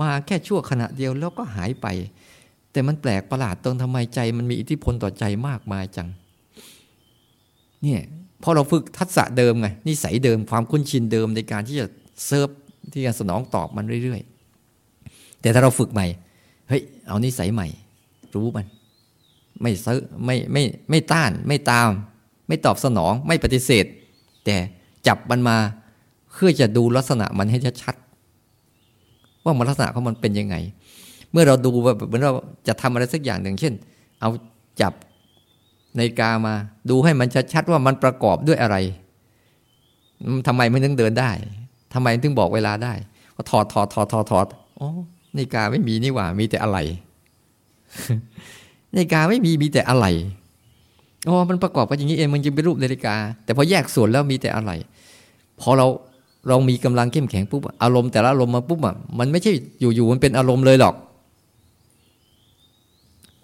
[0.00, 1.86] มาแค่ชั่วขณะเดียวแล้วก็หายไป
[2.72, 6.08] แต่มันแปลกประหลาดตรงทำไมใจ มันมีอิทธิพลต่อใจมากมายจัง
[7.82, 8.00] เนี่ย
[8.42, 11.86] พอเราฝึกทักษะเดิมไงนิสัยเดิมความคุ้นชินเดิมในการที่จะ
[12.26, 12.48] เซิร์ฟ
[12.92, 14.37] ที่จะสนองตอบมันเรื่อยๆ
[15.40, 16.06] แต่ถ้าเราฝึกใหม่
[16.68, 17.68] เฮ้ย เอานิสัยใหม่
[18.34, 18.66] รู้มัน
[19.62, 21.90] ไม่ซื้อไม่ไม่ไม่ต้าน ไม่ตาม
[22.48, 23.84] ไม่ตอบสนอง ไม่ปฏิเสธ
[24.44, 24.56] แต่
[25.06, 25.56] จับมันมา
[26.32, 30.56] เพื่อจะดูลักษณะมันให้ชัดๆว่ามันลักษณะของมันเป็นยังไง
[31.30, 32.32] เมื่อเราดูว่าเหมือนเรา
[32.68, 33.74] จะทำอะไรสักอย่างหนึ่ง เช่น
[34.20, 34.30] เอา
[34.80, 34.92] จับ
[35.96, 36.54] ในกามา
[36.90, 38.76] ดูให้มันชัดๆว่ามันประกอบด้วยอะไร
[40.46, 41.30] ทำไมมันถึงเดินได้
[41.94, 42.92] ทำไมถึงบอกเวลาได้
[43.36, 44.46] ก็ถอดถอดถอดถอดถอด
[44.80, 44.88] อ๋อ
[45.38, 46.78] ในกาไม่มีนี่หว่ามีแต่อะไร
[48.96, 50.06] นกาไม่มีมีแต่อะไร
[51.28, 53.14] อ๋อมันประกอบกันอย่างนี้เองมันจึงเป็นรูปนาฬิกา
[53.44, 54.72] แต่พอแยกส่วนแล้วมีแต่อะไร
[55.60, 55.86] พอเรา
[56.48, 60.94] เรามีกำลังเข้มแข็งปุ๊บอารมณ์แต่ละอารมณ์มาปุ๊บอะมันไม่ใช่อยู่ๆมันเป็นอารมณ์เลยหรอก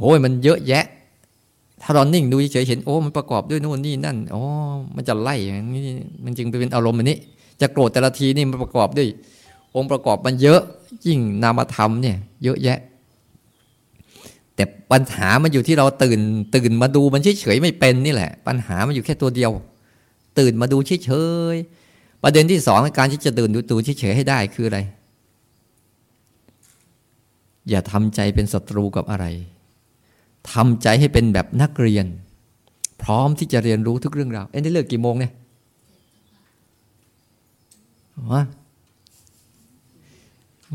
[0.00, 0.84] โอ้ยมันเยอะแยะ
[1.82, 4.42] ถ้าเรานิ่งดูเฉยเห็นโอ้มันประกอบด้วยนู่นนี่นั่นอ๋อ
[4.96, 5.82] มันจะไล่อย่างนี้
[6.24, 7.18] มันจึงไปเป็นอารมณ์อันนี้
[7.60, 9.08] จะโกรธแต่ละทีนี่มันประกอบด้วย
[9.76, 10.60] องค์ประกอบมันเยอะ
[11.06, 12.78] ยิ่งนามธรรมเนี่ยเยอะแยะ
[14.54, 16.20] แต่ปัญหามันอยู่ที่เราตื่น
[16.54, 19.50] ตื่นมาดูมันเฉยๆไม่เป็นนี่แหละ ปัญหามันอยู่แค่ตัวเดียว
[20.38, 21.10] ตื่นมาดูเฉ
[21.54, 24.78] ยๆประเด็นที่สองการที่จะตื่นดูตูเฉยๆให้ได้คืออะไร
[27.68, 29.26] อย่าทำใจเป็นศัตรูกับอะไร
[30.52, 32.06] ทำใจให้เป็นแบบนักเรียน
[33.02, 35.32] พร้อมที่จะเรียนรู้ทุกเรื่องราวเอ็นได้เลิกกี่โมงเนี่ย
[38.32, 38.42] มา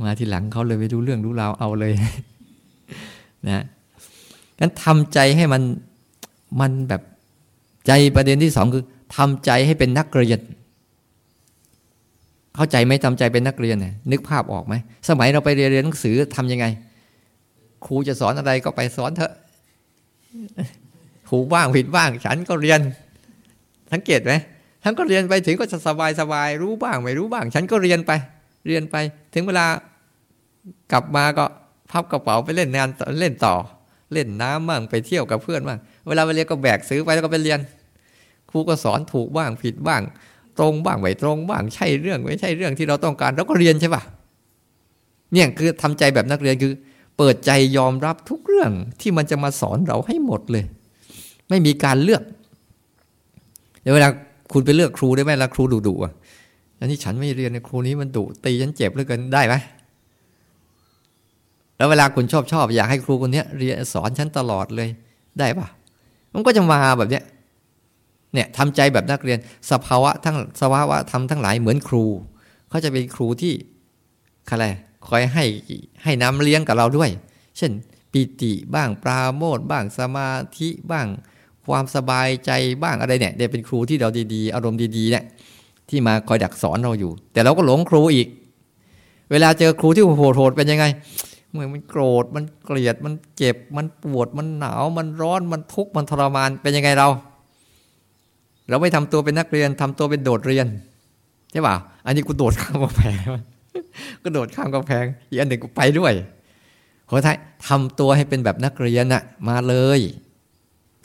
[0.03, 1.91] มาทีหลังเขาเลยไปดูเรื่องรู้ราวเอาเลย
[3.47, 3.63] นะ
[4.59, 5.61] งั้นทำใจให้มัน
[6.59, 7.01] มันแบบ
[7.87, 8.83] ใจประเด็นที่สองคือ
[9.15, 10.39] ทำใจให้เป็นนักเรียน
[12.55, 14.73] เข้าใจไหมทำใจเป็นนักเรียนเนี่ยนึกภาพออกไหม
[15.09, 16.65] สมัยเราไปเรียนเรียนหนังสือทํำยังไง
[17.85, 19.33] ครูจะสอนอะไรก็ไปสอนเถอะ
[21.29, 22.79] ครูบ้างผิดบ้าง ฉันก็เรียน
[23.91, 24.33] สังเกตไหม
[24.83, 28.11] ทั้งก็เรียนไปถึงก็จะสบายสบายรู้บ้างไม่รู้บ้าง ฉันก็เรียนไป
[28.65, 28.95] เรียนไป
[29.33, 29.65] ถึงเวลา
[30.91, 31.45] กลับมาก็
[31.91, 32.89] พับกระเป๋าไปเล่นงาน
[33.19, 33.55] เล่นต่อ
[34.13, 37.59] เล่นน้ำบ้างไปเที่ยวกับเพื่อนบ้างเวลาไปเรียนก็แบกซื้อไปแล้วก็ไปเรียน
[38.49, 40.01] ครูก็สอนถูกบ้างผิดบ้าง
[40.57, 44.03] ตรงบ้างไม่ตรงบ้างใช่เรื่องไม่ใช่เรื่องที่เราต้องการเราก็เรียนใช่ปะ
[45.33, 46.73] เนี่ยคือทำใจแบบนักเรียนคือ
[47.17, 50.63] เปิดใจยอมรับทุกเรื่องที่มันจะมาสอนเราให้หมดเลย
[51.49, 52.23] ไม่มีการเลือก
[53.81, 54.09] เดี๋ยวเวลา
[54.51, 56.13] คุณไปเลือกครูได้ไหมล่ะครูดุดุอะ
[56.79, 59.55] แล้วนี่ฉันไม่เรียนครูนี้มันดุตีฉันเจ็บเหลือเกินได้ไหม
[61.77, 64.89] แล้วเวลาคุณชอบชอบอยากให้ครูคนนี้เรียนสอนฉันตลอดเลย
[65.39, 65.67] ได้ปะ
[66.33, 67.23] มันก็จะมาแบบเนี้ย
[68.33, 69.39] เนี่ยทำใจแบบนักเรียน
[69.71, 72.05] สภาวะทั้งสภาวะทำทั้งหลายเหมือนครู
[72.69, 73.53] เขาจะเป็นครูที่
[74.49, 74.65] อะไร
[75.07, 75.45] คอยให้
[76.03, 77.09] ให้น้ำเลี้ยงกับเราด้วย
[77.57, 77.71] เช่น
[78.11, 81.07] ปิติบ้างปราโมทบ้างสมาธิบ้าง
[81.65, 82.51] ความสบายใจ
[82.83, 85.23] บ้างอะไรเนี่ยเดี๋ยวเป็นครูที่เราดีๆ อารมณ์ดีๆเนี่ย
[85.89, 88.27] ที่มาคอยดักสอนเราอยู่ แต่เราก็หลงครูอีก
[89.31, 90.85] เวลาเจอครูที่โหดๆเป็นยังไง
[91.51, 97.07] เมื่อมันโกรธมันเกลียดมันเจ็บมันปวดมันหนาว มันร้อนมันทุกข์มันทรมานเป็นยังไงเรา
[98.69, 100.67] เราไม่ทำตัวเป็นนักเรียนทำตัวเป็นโดดเรียน
[101.51, 101.75] ใช่ป่ะ
[102.05, 103.17] อันนี้กูโดดข้ามกำแพง
[104.23, 106.13] ก็โดดข้ามกำแพงอีกอันหนึ่งกูไปด้วย
[107.09, 107.37] ขอท้าย
[107.67, 109.99] ทำตัวให้เป็นแบบนักเรียนน่ะ มาเลย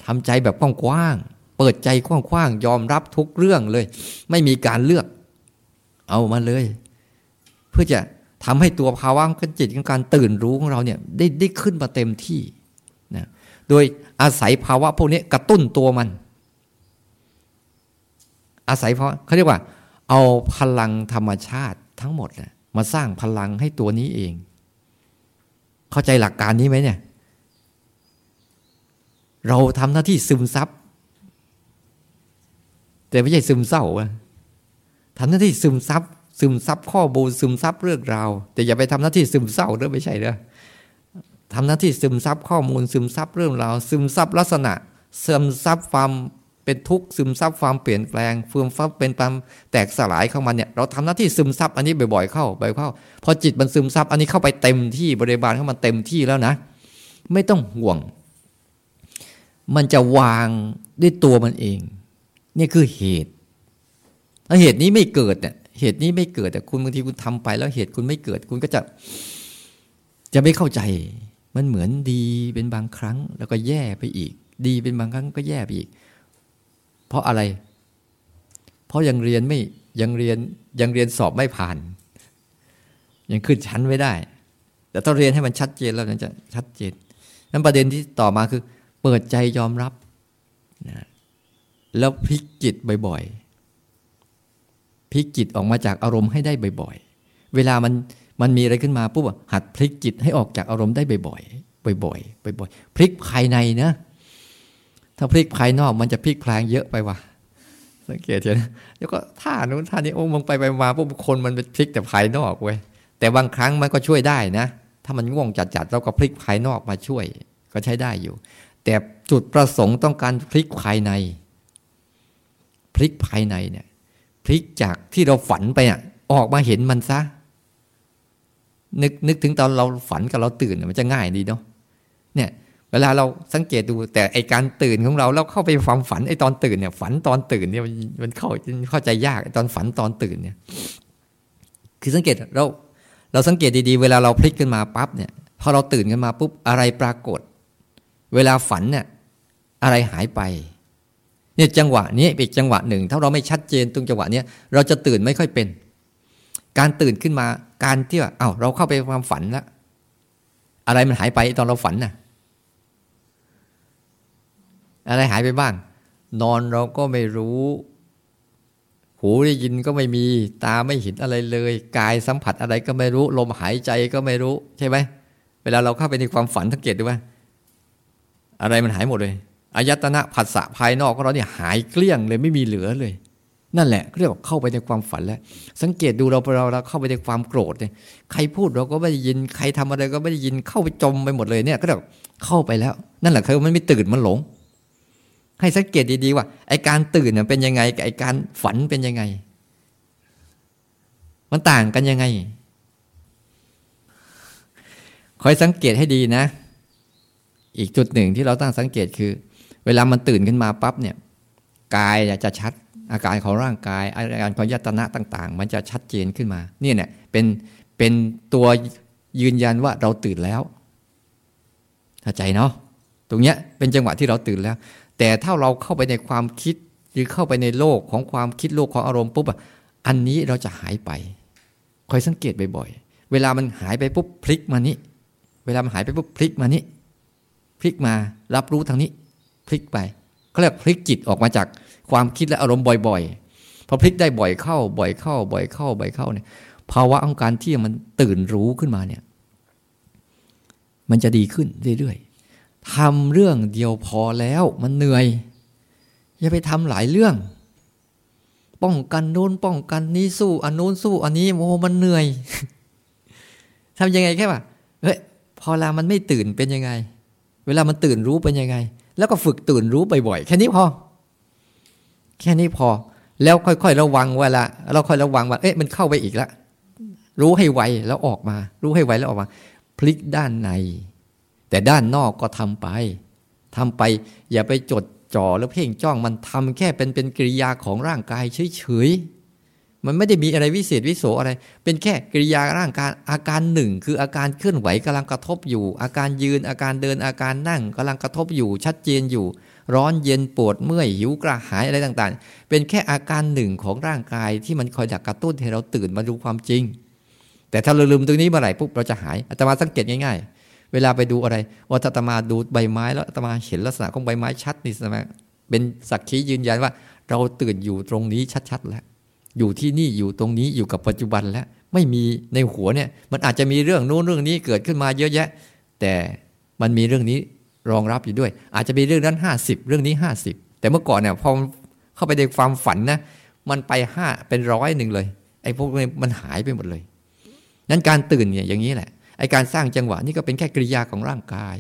[0.05, 1.16] ทำใจแบบกว้าง
[1.57, 3.84] เปิดใจกว้างๆยอมรับทุกเรื่องเลย
[4.30, 5.07] ไม่มีการเลือก
[6.11, 6.64] เอามาเลย
[7.70, 8.00] เพื่อจะ
[8.44, 12.40] ทำให้ตัวภาวะของจิตของการตื่นรู้ของเราเนี่ยได้ได้ขึ้นมาเต็มที่
[13.16, 13.26] นะ
[13.68, 13.84] โดย
[14.22, 16.09] อาศัยภาวะพวกนี้กระตุ้นตัวมัน
[18.68, 19.61] อาศัยเพราะเขาเรียกว่า
[20.11, 20.20] เอา
[20.55, 24.32] พลังธรรมชาติทั้งหมดแหละมาสร้างพลังให้ตัวนี้เอง
[25.90, 26.98] เข้าใจหลักการนี้ไหมเนี่ย
[29.48, 30.68] เราทำหน้าที่ซึมซับ
[33.15, 33.85] แต่ไม่ใช่ซึมเศร้า
[35.19, 36.03] ทำหน้าที่ซึมซับ
[36.41, 40.35] ซึมซับข้อมูลซึมซับเรื่องราว แต่อย่าไปทำหน้าที่ซึมเศร้าเด้อไม่ใช่เด้อ
[41.55, 44.73] ทำหน้าที่ซึมซับข้อมูลซึมซับเรื่องราว ซึมซับลักษณะ
[45.25, 46.11] ซึมซับความ
[46.65, 49.33] เป็นทุกข์ซึมซับความเปลี่ยนแปลงฟืมฟับเป็นความ
[49.73, 52.91] แตกสลายเข้ามาเนี่ยเราทำหน้าที่ซึมซับอันนี้บ่อยๆเข้าบ่อยเข้า
[53.25, 56.55] พอจิตมันซึมซับอันนี้เข้าไปเต็มที่บริบาลเข้ามันเต็มที่แล้วนะ
[57.33, 57.99] ไม่ต้องห่วง
[59.75, 60.49] มันจะวาง
[61.01, 61.81] ด้วยตัวมันเอง
[62.59, 63.32] นี่คือเหตุ
[64.48, 68.80] ถ้าเหตุนี้ไม่เกิดเนี่ยเหตุนี้ไม่เกิดแต่คุณบางทีคุณทำไป แล้วเหตุคุณไม่เกิด คุณก็จะ
[70.34, 70.80] จะไม่เข้าใจ
[71.57, 72.22] มันเหมือนดี
[72.55, 74.32] เป็นบางครั้ง แล้วก็แย่ไปอีก
[74.66, 75.88] ดีเป็นบางครั้งก็แย่ไปอีก
[77.09, 77.40] เพราะอะไร
[78.86, 79.59] เพราะยังเรียนไม่
[80.00, 80.38] ยังเรียน
[80.80, 81.76] ยังเรียนสอบไม่ผ่าน
[83.32, 84.12] ยังขึ้นชั้นไม่ได้
[84.90, 86.92] แต่ต้องเรียนให้มันชัดเจนแล้วมันจะชัดเจน
[87.52, 88.62] นั้นประเด็นที่ต่อมาคือ
[89.02, 89.92] เปิดใจยอมรับ
[91.99, 92.74] แล้วพลิกจิต
[93.07, 97.92] บ่อยๆพลิกจิตออกมาจากอารมณ์ให้ได้บ่อยๆ เวลามัน
[98.40, 103.90] มันมีอะไรขึ้นมาปุ๊บหัดพลิกจิตให้ออกจากอารมณ์ได้บ่อยๆบ่อยๆบ่อยๆพลิกภายในนะ
[105.18, 107.16] ถ้าพลิกภายนอกมันจะพลิกแพลงเยอะไปว่ะ
[108.09, 108.59] สังเกตเห็น
[108.99, 112.76] แล้วก็ท่านู้นท่านี้โอ้มึงไปไปมาปุ๊บคนมันเป็นพลิกแต่ภายนอกเว้ย
[113.18, 114.66] แต่บางครั้งมันก็ช่วยได้นะ
[115.05, 117.24] ถ้ามันง่วงจัดๆเราก็พลิกภายนอกมาช่วย
[117.72, 118.34] ก็ใช้ได้อยู่
[118.84, 118.95] แต่
[119.30, 121.12] จุดประสงค์ต้องการพลิกภายใน
[122.95, 123.86] พลิกภายในเนี่ย
[124.45, 125.99] พลิกจากที่เราฝันไปอะ
[126.32, 127.20] ออกมาเห็นมันซะ
[129.03, 131.61] นึกนึกถึงตอนเราฝันกับเราตื่นมันจะง่ายดีเนาะ
[132.36, 132.51] เนี่ย
[132.90, 133.24] เวลาเรา
[133.55, 137.82] สังเกตดูแต่ไอการตื่นของเราเราเข้าไปความฝันไอตอนตื่นเนี่ย ฝันตอนตื่นเนี่ย
[138.22, 138.51] มันเข้า
[138.90, 140.57] เข้าใจยากไอตอนฝันตอนตื่นเนี่ย
[142.03, 142.64] คือสังเกตเรา
[143.32, 145.30] เราสังเกตดีๆ เวลาเราพลิกขึ้นมาปั๊บเนี่ย
[145.61, 147.40] พอเราตื่นขึ้นมาปุ๊บอะไรปรากฏ
[148.34, 149.05] เวลาฝันเนี่ย
[149.82, 150.40] อะไรหายไป
[151.57, 154.40] เนี่ยจังหวะนี้เป็นจังหวะหนึ่ง ถ้าเราไม่ชัดเจนตรงจังหวะนี้
[154.74, 155.66] เราจะตื่นไม่ค่อยเป็น
[156.78, 157.46] การตื่นขึ้นมา
[157.84, 159.64] การที่ว่าเอา้าเราเข้าไปความฝันแล้ว
[160.86, 162.12] อะไรมันหายไปตอนเราฝันน่ะ
[165.09, 165.74] อะไรหายไปบ้าง
[166.42, 167.61] นอนเราก็ไม่รู้
[169.20, 170.24] หูได้ยินก็ไม่มี
[170.64, 174.96] ตาไม่เห็นอะไรเลย กายสัมผัสอะไรก็ไม่รู้ ลมหายใจก็ไม่รู้ ใช่ไหม
[175.64, 177.18] เวลาเราเข้าไปในความฝันสังเกตดูว่า
[178.62, 179.34] อะไรมันหายหมดเลย
[179.77, 183.12] อายตนะผัสสะภายนอกของเราเนี่ยหายเกลี้ยงเลยไม่มีเหลือเลย
[183.77, 185.39] นั่นแหละเรียกว่าเข้าไปในความฝันแล้ว
[185.83, 187.93] สังเกตดูเราเราเราเข้าไปในความโกรธเนี่ย
[188.33, 192.03] ใครพูดเราก็ไม่ได้ยินใครทำอะไรก็ไม่ได้ยินเข้าไปจมไปหมดเลยเนี่ย ก็แบบ
[192.45, 194.39] เข้าไปแล้ว นั่นแหละคือมันไม่ตื่นมันหลง
[195.61, 199.22] ให้สังเกตดีๆว่าไอการตื่นเนี่ยเป็นยังไงกับไอการฝันเป็นยังไง
[201.51, 202.25] มันต่างกันยังไง
[205.43, 206.45] คอยสังเกตให้ดีนะ
[207.79, 209.31] อีกจุดหนึ่งที่เราตั้งสังเกตคือ
[209.87, 211.16] เวลามันตื่นขึ้นมาปั๊บเนี่ย
[211.97, 212.72] กายจะชัด
[213.12, 217.45] อาการของร่างกายอาการของยตนะต่าง ๆ มันจะชัดเจนขึ้นมาเนี่ยเนี่ยเป็น
[217.99, 218.12] เป็น
[218.55, 218.66] ตัว
[219.41, 220.61] ยืนยันว่าเราตื่นแล้ว
[222.22, 222.70] เข้าใจเนาะ
[223.30, 224.76] ตรงเนี้ยเป็นจังหวะที่เราตื่นแล้ว
[225.18, 226.74] แต่ถ้าเราเข้าไปในความคิด
[227.12, 229.59] หรือเข้าไปในโลกของความคิดโลกของอารมณ์ปุ๊บอะ
[230.07, 231.11] อันนี้เราจะหายไป
[232.11, 234.95] คอยสังเกตบ่อยๆ เวลามันหายไปปุ๊บพลิกมานี้
[235.66, 236.82] เวลามันหายไปปุ๊บพลิกมานี้
[237.80, 238.14] พลิกมา
[238.55, 239.11] รับรู้ทางนี้
[239.67, 239.99] พลิกไป
[240.51, 241.67] เขาเรียกพลิกจิตออกมาจาก
[242.11, 246.47] ความคิดและอารมณ์บ่อยๆพอพลิกได้บ่อยเข้า บ่อยเข้า บ่อยเข้า บ่อยเข้าเนี่ย
[246.93, 249.23] ภาวะของการที่มันตื่นรู้ขึ้นมาเนี่ย
[251.11, 255.25] มันจะดีขึ้นเรื่อยๆทำเรื่องเดียวพอแล้วมันเหนื่อย
[256.41, 257.35] อย่าไปทำหลายเรื่อง
[258.83, 262.25] ป้องกันโน้นป้องกันนี้สู้ อันโน้นสู้อันนี้โอ้มันเหนื่อย
[263.99, 264.61] ทำยังไงแค่ว่า
[265.03, 265.19] เฮ้ย
[265.61, 266.91] พอเวลามันไม่ตื่นเป็นยังไง
[267.67, 268.77] เวลามันตื่นรู้เป็นยังไง
[269.19, 270.85] แล้วก็ฝึกตื่นรู้บ่อยๆแค่นี้พอ
[272.41, 272.89] แค่นี้พอ
[273.43, 276.51] แล้วค่อยๆระวังเวลาเราค่อยระวังว่าเอ๊ะมันเข้าไปอีกล้ว
[277.41, 279.49] รู้ให้ไวแล้วออกมา รู้ให้ไวแล้วออกมา
[279.99, 280.71] พลิกด้านใน
[281.71, 282.87] แต่ด้านนอกก็ทำไป
[283.77, 284.03] ทำไป
[284.53, 285.05] อย่าไปจด
[285.35, 288.45] จ่อแล้วเพ่งจ้องมันทำแค่เป็นเป็นกิริยาของร่างกาย
[288.77, 289.34] เฉยๆ
[290.07, 291.50] มันไม่ได้มีอะไรวิเศษวิโสอะไร
[291.84, 299.46] เป็นแค่กิริยาร่างกายอาการหนึ่งคืออาการเคลื่อนไหวกำลังกระทบอยู่ อาการยืนอาการเดินอาการนั่งกำลังกระทบอยู่ ชัดเจนอยู่
[299.94, 306.82] ร้อนเย็นปวดเมื่อยหิวกระหายอะไรต่างๆ เป็นแค่อาการหนึ่งของร่างกายที่มันคอยดักกระตุ้นให้เราตื่นมาดูความจริง
[307.70, 311.57] แต่ถ้าเราลืมตรงนี้เมื่อไหร่ปุ๊บเราจะหายอาตมาสังเกตง่าย ๆ เวลาไปดูอะไร
[311.90, 315.16] ว่าอาตมาดูใบไม้แล้วอาตมาเห็นลักษณะของใบไม้ชัดนี่สม
[315.68, 316.90] เป็นสักขียืนยันว่า
[317.28, 319.05] เราตื่นอยู่ตรงนี้ชัดๆแล้ว
[319.59, 322.22] อยู่ที่นี่อยู่ตรงนี้อยู่กับปัจจุบันแล้วไม่มี
[322.55, 325.48] ในหัวเนี่ย มันอาจจะมีเรื่องนู้นเรื่องนี้เกิดขึ้นมาเยอะแยะ
[326.00, 326.14] แต่
[326.80, 327.38] มันมีเรื่องนี้
[327.90, 331.50] รองรับอยู่ด้วย อาจจะมีเรื่องนั้นห้าสิบเรื่องนี้ห้าสิบแต่เมื่อก่อนเนี่ยพอ
[332.16, 333.18] เข้าไปในความฝันนะ
[333.70, 335.26] มันไปห้าเป็นร้อยหนึ่งเลย
[335.62, 337.02] ไอ้พวกนี้มันหายไปหมดเลย
[337.90, 341.76] นั้นการตื่นเนี่ยอย่างนี้แหละไอ้การสร้างจังหวะนี่ก็เป็นแค่กิริยาของร่างกาย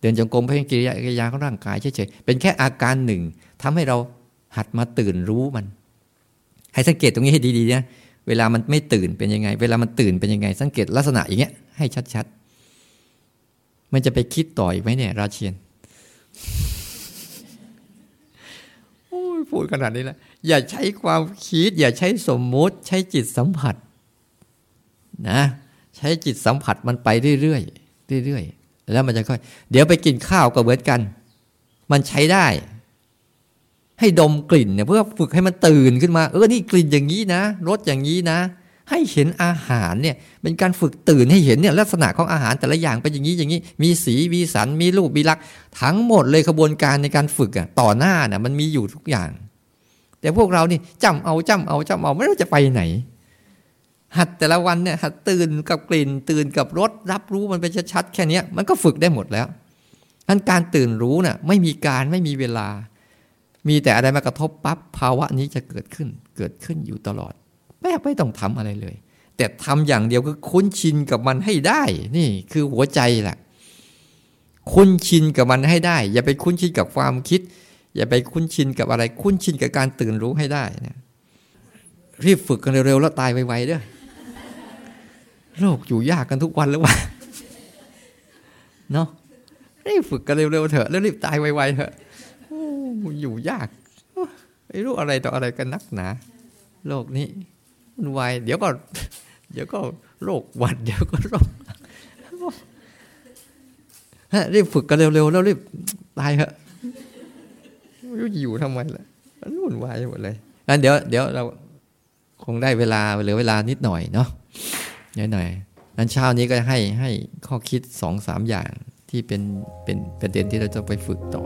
[0.00, 3.22] เดินจงกรมเพื่อกิริยากิริยาของร่างกายเฉยๆเป็นแค่อาการหนึ่ง
[3.62, 3.96] ทำให้เรา
[4.56, 5.66] หัดมาตื่นรู้มัน
[6.76, 7.82] ให้สังเกตตรงนี้ให้ดีๆนะ
[8.28, 15.54] เวลามันไม่ตื่นเป็นยังไง เวลามันตื่นเป็นยังไง สังเกตลักษณะอย่างเงี้ย ให้ชัดๆ มันจะไปคิดต่อยไหมเนี่ย ราเชียน
[19.08, 20.16] โอ้ยพูดขนาดนี้แล้ว
[20.46, 23.74] อย่าใช้ความคิด อย่าใช้สมมุติ ใช้จิตสัมผัส
[25.30, 25.40] นะ
[25.96, 27.08] ใช้จิตสัมผัสมันไป
[27.40, 31.00] เรื่อยๆเรื่อยๆแล้วมันจะค่อย เดี๋ยวไปกินข้าวก็เหมือนกัน
[31.92, 32.46] มันใช้ได้
[34.00, 38.38] ให้ดมกลิ่นเนี่ยเพื่อฝึกให้มันตื่นขึ้นมา เออนี่กลิ่นอย่างนี้นะรสอย่างนี้นะ
[38.90, 45.44] ให้เห็นอาหารเนี่ยเป็นการฝึกตื่นให้เห็นเนี่ยลักษณะของอาหารแต่ละอย่างเป็นอย่างนี้อย่างนี้ มีสีมีสันมีรูปมีลักษณ์
[45.80, 49.30] ทั้งหมดเลยกระบวนการในการฝึกอะต่อหน้าน่ะมันมีอยู่ทุกอย่าง
[50.20, 52.82] แต่พวกเรานี่จำเอาจำเอาจำเอาไม่รู้จะไปไหน
[54.16, 59.46] หัดแต่ละวันเนี่ยหัดตื่นกับกลิ่น ตื่นกับรสรับรู้มันเป็นชัดๆแค่นี้มันก็ฝึกได้หมดแล้ว
[60.28, 62.68] นั้นการตื่นรู้น่ะไม่มีการไม่มีเวลา
[63.68, 67.32] มีแต่อะไรมากระทบปั๊บภาวะนี้จะเกิดขึ้น เกิดขึ้นอยู่ตลอด
[67.80, 68.96] แม่ไม่ต้องทำอะไรเลย
[69.36, 71.82] แต่ทำอย่างเดียวคือคุ้นชินกับมันให้ได้
[72.16, 73.38] นี่คือหัวใจแหละ
[74.72, 77.40] คุ้นชินกับมันให้ได้ อย่าไปคุ้นชินกับความคิด
[77.96, 80.96] อย่าไปคุ้นชินกับอะไร คุ้นชินกับการตื่นรู้ให้ได้นะ
[82.24, 83.80] รีบฝึกกันเร็วๆแล้วตายไวๆเด้อ
[85.60, 86.94] โลกอยู่ยากกันทุกวันแล้ววะ
[88.92, 89.08] เนาะ
[89.88, 91.92] รีบฝึกกันเร็วๆเถอะแล้วรีบตายไวๆเถอะ
[93.20, 93.68] อยู่ยาก
[94.66, 96.08] ไม่รู้อะไรต่ออะไรกันนักหนา
[96.88, 97.28] โลกนี้
[97.96, 98.68] มันวายเดี๋ยวก็
[99.52, 99.78] เดี๋ยวก็
[100.24, 101.46] โรคหวัดเดี๋ยวก็โรค
[104.54, 105.58] รีบฝึกกันเร็วๆแล้วรีบ
[106.18, 106.52] ตายเถอะ
[108.06, 109.04] ไม่รู้อยู่ทำไมล่ะ
[109.40, 110.34] มันวุ่นวายหมดเลย
[110.68, 111.42] งั้นเดี๋ยวเดี๋ยวเรา
[112.44, 114.28] คงได้เวลาเหลือเวลานิดหน่อยเนาะ
[115.18, 115.48] นิดหน่อย
[115.96, 117.10] นั้นเช้านี้ก็ให้ให้
[117.46, 118.70] ข้อคิดสองสามอย่าง
[119.10, 119.42] ที่เป็น
[119.84, 121.44] เป็นประเด็นที่เราจะไปฝึกต่อ